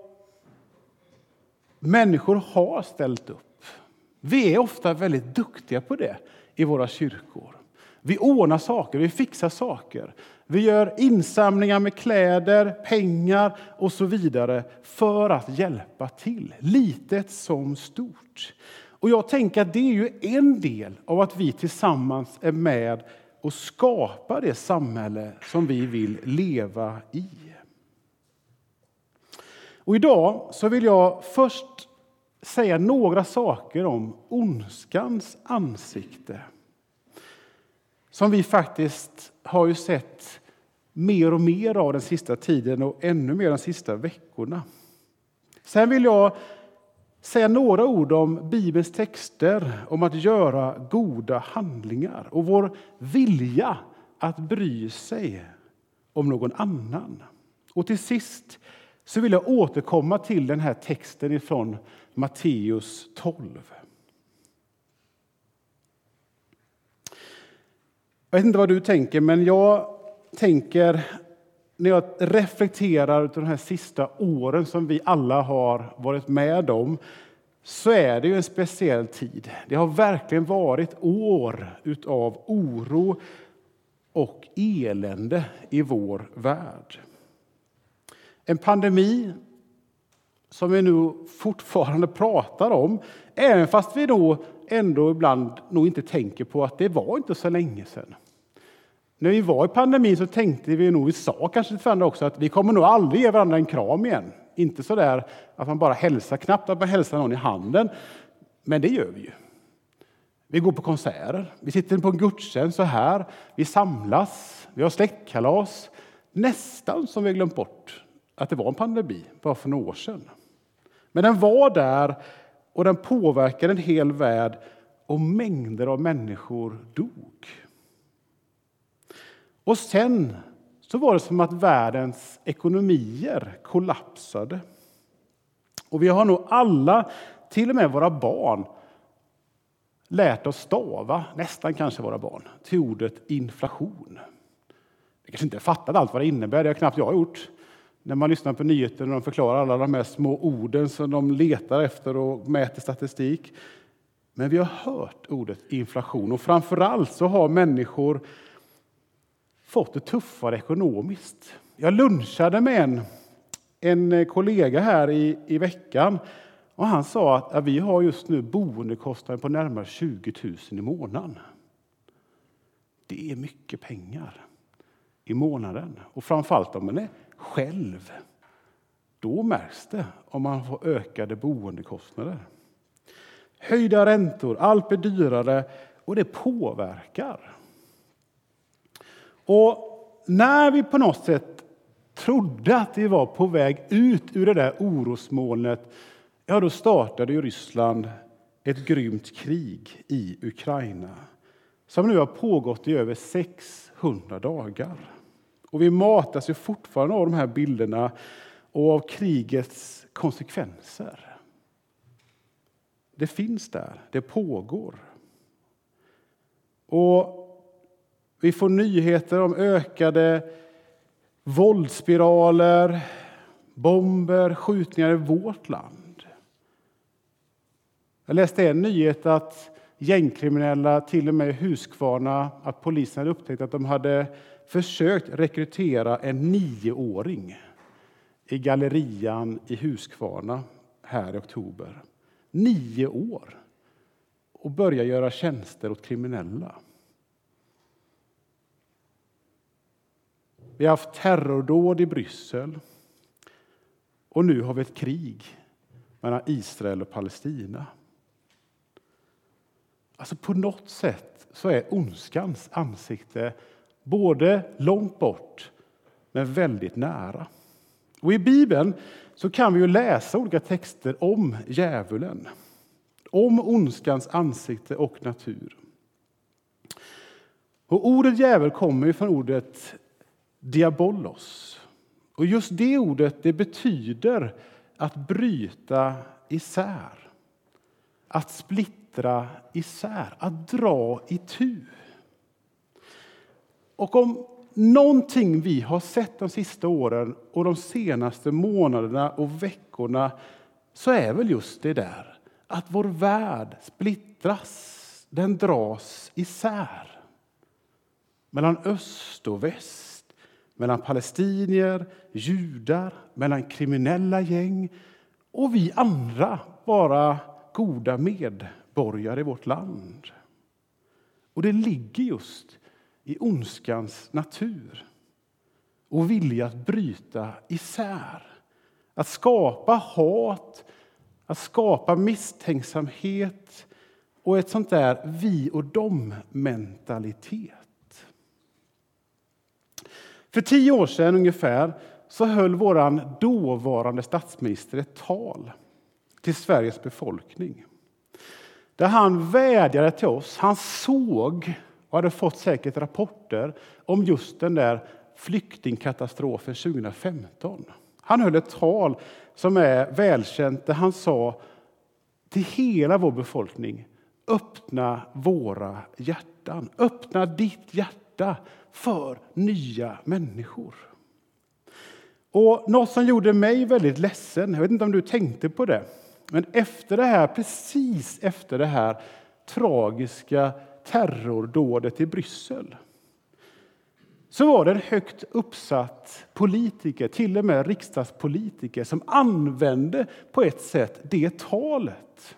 Människor 1.85 2.43
har 2.47 2.83
ställt 2.83 3.31
upp. 3.31 3.65
Vi 4.21 4.55
är 4.55 4.59
ofta 4.59 4.95
väldigt 4.95 5.35
duktiga 5.35 5.81
på 5.81 5.97
det 5.97 6.17
i 6.55 6.65
våra 6.65 6.89
kyrkor. 6.89 7.57
Vi 8.01 8.19
ordnar 8.19 8.59
saker, 8.59 8.99
vi 8.99 9.09
fixar 9.09 9.49
saker. 9.49 10.15
Vi 10.47 10.61
gör 10.61 10.95
insamlingar 10.99 11.79
med 11.79 11.95
kläder, 11.95 12.71
pengar 12.71 13.57
och 13.79 13.93
så 13.93 14.05
vidare 14.05 14.65
för 14.83 15.31
att 15.31 15.59
hjälpa 15.59 16.09
till, 16.09 16.55
litet 16.59 17.31
som 17.31 17.77
stort. 17.77 18.55
Och 18.87 19.11
jag 19.11 19.29
tänker 19.29 19.63
att 19.63 19.73
det 19.73 19.79
är 19.79 19.93
ju 19.93 20.19
en 20.21 20.61
del 20.61 20.95
av 21.05 21.21
att 21.21 21.37
vi 21.37 21.53
tillsammans 21.53 22.39
är 22.41 22.53
med 22.53 23.03
och 23.41 23.53
skapar 23.53 24.41
det 24.41 24.55
samhälle 24.55 25.33
som 25.43 25.67
vi 25.67 25.87
vill 25.87 26.19
leva 26.23 26.99
i. 27.13 27.29
Och 29.85 29.97
idag 29.97 30.49
så 30.53 30.69
vill 30.69 30.85
jag 30.85 31.25
först 31.25 31.89
säga 32.43 32.79
några 32.79 33.25
saker 33.25 33.87
om 33.87 34.17
ondskans 34.29 35.37
ansikte. 35.45 36.41
Som 38.11 38.31
vi 38.31 38.43
faktiskt 38.43 39.33
har 39.43 39.67
ju 39.67 39.75
sett 39.75 40.41
mer 40.93 41.35
och 41.35 41.41
mer 41.41 41.77
av 41.77 41.93
den 41.93 42.01
sista 42.01 42.37
tiden 42.37 42.83
och 42.83 43.05
ännu 43.05 43.35
mer 43.35 43.49
de 43.49 43.59
sista 43.59 43.97
veckorna. 43.97 44.63
Sen 45.63 45.91
vill 45.91 46.05
jag 46.05 46.37
säga 47.21 47.49
några 47.49 47.85
ord 47.85 48.13
om 48.13 48.51
Bibelns 48.51 48.93
texter 48.93 49.85
om 49.89 50.03
att 50.03 50.15
göra 50.15 50.79
goda 50.91 51.39
handlingar 51.39 52.29
och 52.31 52.47
vår 52.47 52.77
vilja 52.99 53.79
att 54.19 54.39
bry 54.39 54.91
sig 54.91 55.45
om 56.13 56.29
någon 56.29 56.53
annan. 56.53 57.23
Och 57.75 57.87
till 57.87 57.99
sist 57.99 58.59
så 59.05 59.21
vill 59.21 59.33
jag 59.33 59.49
återkomma 59.49 60.19
till 60.19 60.47
den 60.47 60.61
här 60.61 60.75
texten 60.75 61.33
ifrån 61.33 61.77
Matteus 62.15 63.09
12. 63.15 63.73
Jag 68.31 68.39
vet 68.39 68.47
inte 68.47 68.59
vad 68.59 68.69
du 68.69 68.81
tänker, 68.81 69.21
men 69.21 69.45
jag 69.45 69.87
tänker 70.37 71.01
när 71.77 71.91
jag 71.91 72.05
reflekterar 72.19 73.23
över 73.23 73.35
de 73.35 73.45
här 73.45 73.57
sista 73.57 74.09
åren 74.19 74.67
som 74.67 74.87
vi 74.87 75.01
alla 75.05 75.43
har 75.43 75.95
varit 75.97 76.29
med 76.29 76.71
om 76.71 76.99
så 77.63 77.91
är 77.91 78.21
det 78.21 78.29
ju 78.29 78.37
en 78.37 78.43
speciell 78.43 79.07
tid. 79.07 79.51
Det 79.69 79.75
har 79.75 79.87
verkligen 79.87 80.45
varit 80.45 80.97
år 81.01 81.81
av 82.07 82.43
oro 82.47 83.21
och 84.13 84.49
elände 84.57 85.45
i 85.71 85.83
vår 85.83 86.31
värld. 86.35 86.99
En 88.47 88.59
pandemi 88.59 89.33
som 90.51 90.71
vi 90.71 90.83
nu 90.83 91.13
fortfarande 91.39 92.07
pratar 92.07 92.71
om, 92.71 92.99
även 93.35 93.69
fast 93.69 93.97
vi 93.97 94.07
då 94.07 94.45
ändå 94.69 95.11
ibland 95.11 95.51
nog 95.71 95.87
inte 95.87 96.03
tänker 96.03 96.45
på 96.45 96.65
att 96.65 96.79
det 96.79 96.89
var 96.89 97.17
inte 97.17 97.35
så 97.35 97.51
länge 97.51 97.85
sedan. 97.85 98.15
När 99.19 99.31
vi 99.31 99.41
var 99.41 99.65
i 99.65 99.69
pandemin 99.69 100.17
så 100.17 100.27
tänkte 100.27 100.77
vi 100.77 100.91
nog, 100.91 101.07
vi 101.07 101.13
sa 101.13 101.49
kanske 101.49 101.77
till 101.77 101.85
varandra 101.85 102.07
också, 102.07 102.25
att 102.25 102.39
vi 102.39 102.49
kommer 102.49 102.73
nog 102.73 102.85
aldrig 102.85 103.23
ge 103.23 103.31
varandra 103.31 103.57
en 103.57 103.65
kram 103.65 104.07
igen. 104.07 104.33
Inte 104.55 104.83
så 104.83 104.95
där 104.95 105.25
att 105.57 105.67
man 105.67 105.79
bara 105.79 105.93
hälsar, 105.93 106.37
knappt 106.37 106.71
att 106.71 106.81
man 106.81 106.89
hälsar 106.89 107.19
någon 107.19 107.33
i 107.33 107.37
handen. 107.37 107.89
Men 108.65 108.81
det 108.81 108.89
gör 108.89 109.11
vi 109.15 109.21
ju. 109.21 109.31
Vi 110.47 110.61
går 110.61 110.73
på 110.73 110.83
konserter, 110.83 111.55
vi 111.61 111.71
sitter 111.73 111.99
på 111.99 112.09
en 112.09 112.17
gudstjänst 112.17 112.77
så 112.77 112.83
här, 112.83 113.25
vi 113.57 113.65
samlas, 113.65 114.69
vi 114.75 114.83
har 114.83 114.91
släktkalas. 114.91 115.91
Nästan 116.33 117.07
som 117.07 117.25
vi 117.25 117.33
glömt 117.33 117.55
bort 117.55 118.02
att 118.43 118.51
det 118.51 118.57
var 118.57 118.69
en 118.69 118.75
pandemi 118.75 119.25
bara 119.41 119.55
för 119.55 119.69
några 119.69 119.89
år 119.89 119.93
sedan. 119.93 120.31
Men 121.13 121.25
den 121.25 121.39
var 121.39 121.71
där 121.71 122.15
och 122.73 122.85
den 122.85 122.97
påverkade 122.97 123.73
en 123.73 123.77
hel 123.77 124.13
värld 124.13 124.59
och 125.07 125.21
mängder 125.21 125.87
av 125.87 126.01
människor 126.01 126.79
dog. 126.95 127.47
Och 129.65 129.79
sen 129.79 130.37
så 130.81 130.99
var 130.99 131.15
det 131.15 131.21
som 131.21 131.41
att 131.41 131.53
världens 131.53 132.41
ekonomier 132.45 133.59
kollapsade. 133.63 134.61
Och 135.89 136.03
vi 136.03 136.09
har 136.09 136.25
nog 136.25 136.47
alla, 136.49 137.11
till 137.51 137.71
och 137.71 137.77
med 137.77 137.93
våra 137.93 138.11
barn, 138.11 138.65
lärt 140.09 140.47
oss 140.47 140.57
stava, 140.57 141.25
nästan 141.37 141.75
kanske 141.75 142.03
våra 142.03 142.19
barn, 142.19 142.49
till 142.63 142.79
ordet 142.79 143.31
inflation. 143.31 144.19
Vi 145.25 145.33
kanske 145.33 145.47
inte 145.47 145.61
fattat 145.61 145.97
allt 145.97 146.13
vad 146.13 146.23
det 146.23 146.27
innebär, 146.27 146.65
det 146.65 146.71
har 146.71 146.75
knappt 146.75 146.99
jag 146.99 147.15
gjort. 147.15 147.49
När 148.03 148.15
man 148.15 148.31
lyssnar 148.31 148.53
på 148.53 148.65
nyheterna 148.65 149.15
och 149.15 149.21
de 149.21 149.25
förklarar 149.25 149.63
alla 149.63 149.77
de 149.77 149.95
här 149.95 150.03
små 150.03 150.39
orden 150.39 150.89
som 150.89 151.11
de 151.11 151.31
letar 151.31 151.83
efter 151.83 152.17
och 152.17 152.49
mäter 152.49 152.81
statistik. 152.81 153.53
Men 154.35 154.51
vi 154.51 154.57
har 154.57 154.65
hört 154.65 155.27
ordet 155.29 155.73
inflation 155.73 156.33
och 156.33 156.41
framförallt 156.41 157.13
så 157.13 157.27
har 157.27 157.49
människor 157.49 158.21
fått 159.65 159.95
det 159.95 160.01
tuffare 160.01 160.57
ekonomiskt. 160.57 161.55
Jag 161.77 161.95
lunchade 161.95 162.61
med 162.61 162.83
en, 162.83 163.01
en 163.81 164.27
kollega 164.27 164.81
här 164.81 165.11
i, 165.11 165.39
i 165.47 165.59
veckan 165.59 166.19
och 166.75 166.87
han 166.87 167.05
sa 167.05 167.37
att, 167.37 167.53
att 167.53 167.65
vi 167.65 167.79
har 167.79 168.03
just 168.03 168.29
nu 168.29 168.43
boendekostnader 168.43 169.41
på 169.41 169.49
närmare 169.49 169.85
20 169.85 170.33
000 170.43 170.57
i 170.71 170.81
månaden. 170.81 171.39
Det 173.07 173.31
är 173.31 173.37
mycket 173.37 173.81
pengar 173.81 174.47
i 175.25 175.35
månaden 175.35 176.01
och 176.13 176.25
framförallt 176.25 176.77
om 176.77 176.87
man 176.87 176.99
är 176.99 177.09
själv. 177.43 178.13
Då 179.19 179.43
märks 179.43 179.87
det 179.87 180.05
om 180.29 180.43
man 180.43 180.67
får 180.67 180.87
ökade 180.87 181.37
boendekostnader. 181.37 182.39
Höjda 183.59 184.07
räntor, 184.07 184.57
allt 184.61 184.89
blir 184.89 184.99
dyrare 184.99 185.65
och 186.05 186.17
det 186.17 186.25
påverkar. 186.25 187.57
Och 189.45 189.79
när 190.27 190.71
vi 190.71 190.83
på 190.83 190.99
något 190.99 191.25
sätt 191.25 191.65
trodde 192.15 192.77
att 192.77 192.99
vi 192.99 193.09
var 193.09 193.27
på 193.27 193.47
väg 193.47 193.83
ut 193.89 194.37
ur 194.37 194.47
det 194.47 194.55
där 194.55 194.75
orosmolnet, 194.79 195.93
ja, 196.47 196.61
då 196.61 196.71
startade 196.71 197.33
ju 197.33 197.43
Ryssland 197.43 198.11
ett 198.65 198.87
grymt 198.87 199.37
krig 199.37 200.05
i 200.09 200.39
Ukraina 200.43 201.17
som 201.87 202.09
nu 202.09 202.19
har 202.19 202.27
pågått 202.27 202.89
i 202.89 202.97
över 202.97 203.15
600 203.15 204.39
dagar. 204.39 205.12
Och 205.73 205.83
vi 205.83 205.91
matas 205.91 206.51
ju 206.51 206.55
fortfarande 206.55 207.15
av 207.15 207.27
de 207.27 207.35
här 207.35 207.47
bilderna 207.47 208.13
och 208.73 208.91
av 208.91 209.09
krigets 209.09 210.07
konsekvenser. 210.13 211.39
Det 213.17 213.27
finns 213.27 213.69
där, 213.69 214.01
det 214.11 214.21
pågår. 214.21 214.95
Och 216.87 217.49
vi 218.41 218.53
får 218.53 218.69
nyheter 218.69 219.41
om 219.41 219.55
ökade 219.55 220.51
våldsspiraler, 221.45 223.01
bomber, 223.75 224.55
skjutningar 224.55 225.11
i 225.11 225.17
vårt 225.17 225.69
land. 225.69 226.23
Jag 228.27 228.35
läste 228.35 228.69
en 228.69 228.83
nyhet 228.83 229.27
att 229.27 229.71
gängkriminella, 229.99 231.01
till 231.01 231.29
och 231.29 231.35
med 231.35 231.49
i 231.49 231.53
Huskvarna, 231.53 232.51
att 232.63 232.81
polisen 232.81 233.21
hade 233.21 233.31
upptäckt 233.31 233.63
att 233.63 233.71
de 233.71 233.85
hade 233.85 234.27
försökt 234.73 235.29
rekrytera 235.29 236.19
en 236.19 236.53
nioåring 236.53 237.59
i 238.47 238.59
gallerian 238.59 239.61
i 239.67 239.77
Huskvarna 239.77 240.65
här 241.03 241.35
i 241.35 241.39
oktober. 241.39 242.03
Nio 242.51 243.07
år! 243.07 243.65
Och 244.53 244.71
börja 244.71 245.05
göra 245.05 245.31
tjänster 245.31 245.91
åt 245.91 246.03
kriminella. 246.03 246.81
Vi 250.77 250.85
har 250.85 250.91
haft 250.91 251.15
terrordåd 251.15 252.01
i 252.01 252.07
Bryssel. 252.07 252.79
Och 254.29 254.45
nu 254.45 254.61
har 254.61 254.75
vi 254.75 254.83
ett 254.83 254.95
krig 254.95 255.45
mellan 256.21 256.43
Israel 256.47 257.03
och 257.03 257.11
Palestina. 257.11 257.87
Alltså 260.17 260.37
på 260.37 260.55
något 260.55 260.89
sätt 260.89 261.47
så 261.53 261.69
är 261.69 261.95
ondskans 261.95 262.69
ansikte 262.73 263.55
både 264.03 264.63
långt 264.77 265.19
bort 265.19 265.71
men 266.33 266.53
väldigt 266.53 266.97
nära. 266.97 267.47
Och 268.21 268.33
I 268.33 268.39
Bibeln 268.39 268.95
så 269.35 269.51
kan 269.51 269.75
vi 269.75 269.81
ju 269.81 269.87
läsa 269.87 270.39
olika 270.39 270.61
texter 270.61 271.25
om 271.25 271.57
djävulen, 271.67 272.49
om 273.31 273.61
ondskans 273.61 274.29
ansikte 274.29 274.97
och 274.97 275.25
natur. 275.25 275.77
Och 277.87 278.07
ordet 278.07 278.39
djävul 278.39 278.71
kommer 278.71 279.13
från 279.13 279.29
ordet 279.29 279.95
diabolos. 280.61 281.81
Och 282.35 282.47
just 282.47 282.77
det 282.77 282.99
ordet 282.99 283.43
det 283.43 283.53
betyder 283.53 284.55
att 284.97 285.15
bryta 285.15 286.15
isär. 286.49 287.31
Att 288.29 288.51
splittra 288.51 289.49
isär, 289.73 290.35
att 290.39 290.69
dra 290.69 291.23
itu. 291.29 291.77
Och 293.97 294.17
om 294.17 294.47
någonting 294.75 295.61
vi 295.61 295.81
har 295.81 296.01
sett 296.01 296.39
de 296.39 296.49
sista 296.49 296.89
åren 296.89 297.37
och 297.53 297.65
de 297.65 297.77
senaste 297.77 298.53
månaderna 298.53 299.31
och 299.31 299.63
veckorna 299.63 300.33
så 300.93 301.11
är 301.11 301.33
väl 301.33 301.51
just 301.51 301.83
det 301.83 301.95
där 301.95 302.39
att 302.67 302.85
vår 302.89 303.05
värld 303.05 303.77
splittras, 303.83 305.27
den 305.31 305.57
dras 305.57 306.33
isär. 306.35 307.21
Mellan 308.51 308.77
öst 308.85 309.49
och 309.49 309.65
väst 309.65 310.13
mellan 310.83 311.03
palestinier, 311.03 312.07
judar, 312.33 313.15
mellan 313.35 313.63
kriminella 313.63 314.41
gäng 314.41 314.89
och 315.51 315.75
vi 315.75 315.93
andra, 315.95 316.61
bara 316.85 317.39
goda 317.75 318.19
medborgare 318.19 319.41
i 319.41 319.43
vårt 319.43 319.67
land. 319.67 320.27
Och 321.55 321.63
det 321.63 321.73
ligger 321.73 322.23
just 322.23 322.79
i 323.25 323.37
ondskans 323.41 324.33
natur 324.33 325.07
och 326.09 326.31
vilja 326.31 326.67
att 326.67 326.87
bryta 326.87 327.49
isär. 327.69 328.47
Att 329.15 329.29
skapa 329.29 329.93
hat, 329.93 330.85
att 331.47 331.59
skapa 331.59 332.17
misstänksamhet 332.17 333.87
och 334.43 334.59
ett 334.59 334.69
sånt 334.69 334.91
där 334.91 335.21
vi 335.25 335.71
och 335.73 335.85
dem-mentalitet. 335.85 338.27
För 340.51 340.61
tio 340.61 340.93
år 340.93 341.07
sedan 341.07 341.35
ungefär 341.35 341.93
så 342.29 342.45
höll 342.45 342.75
vår 342.75 343.41
dåvarande 343.41 344.23
statsminister 344.23 344.99
ett 344.99 345.15
tal 345.15 345.73
till 346.41 346.55
Sveriges 346.55 347.03
befolkning. 347.03 347.85
Där 348.97 349.09
han 349.09 349.51
vädjade 349.51 350.11
till 350.11 350.29
oss. 350.29 350.57
Han 350.57 350.77
såg 350.77 351.75
och 352.13 352.19
hade 352.19 352.31
fått 352.31 352.57
säkert 352.57 352.97
rapporter 352.97 353.75
om 354.07 354.25
just 354.25 354.61
den 354.61 354.75
där 354.75 355.05
flyktingkatastrofen 355.37 356.75
2015. 356.75 357.85
Han 358.21 358.41
höll 358.41 358.55
ett 358.55 358.71
tal 358.71 359.17
som 359.55 359.77
är 359.77 360.11
välkänt 360.11 360.87
där 360.87 360.95
han 360.95 361.13
sa 361.13 361.61
till 362.49 362.65
hela 362.65 363.19
vår 363.19 363.31
befolkning 363.31 364.09
öppna 364.49 365.23
våra 365.33 365.99
hjärtan. 366.17 366.91
Öppna 366.99 367.47
ditt 367.47 367.95
hjärta 367.95 368.57
för 368.93 369.39
nya 369.55 370.19
människor. 370.25 370.95
Och 372.53 372.91
Något 372.91 373.11
som 373.11 373.27
gjorde 373.27 373.53
mig 373.53 373.85
väldigt 373.85 374.19
ledsen, 374.19 374.75
jag 374.75 374.81
vet 374.81 374.91
inte 374.91 375.05
om 375.05 375.13
du 375.13 375.21
tänkte 375.21 375.69
på 375.69 375.85
det, 375.85 376.05
men 376.51 376.67
efter 376.73 377.17
det 377.17 377.25
här, 377.25 377.47
precis 377.47 378.39
efter 378.43 378.79
det 378.79 378.87
här 378.87 379.17
tragiska 379.69 380.73
terrordådet 381.05 382.21
i 382.21 382.27
Bryssel 382.27 382.97
så 384.53 384.67
var 384.67 384.85
det 384.85 384.91
en 384.91 385.01
högt 385.09 385.45
uppsatt 385.51 386.47
politiker, 386.55 387.29
till 387.29 387.59
och 387.59 387.65
med 387.65 387.87
riksdagspolitiker 387.87 389.05
som 389.05 389.23
använde 389.27 390.27
på 390.53 390.63
ett 390.63 390.81
sätt 390.81 391.21
det 391.31 391.59
talet 391.59 392.57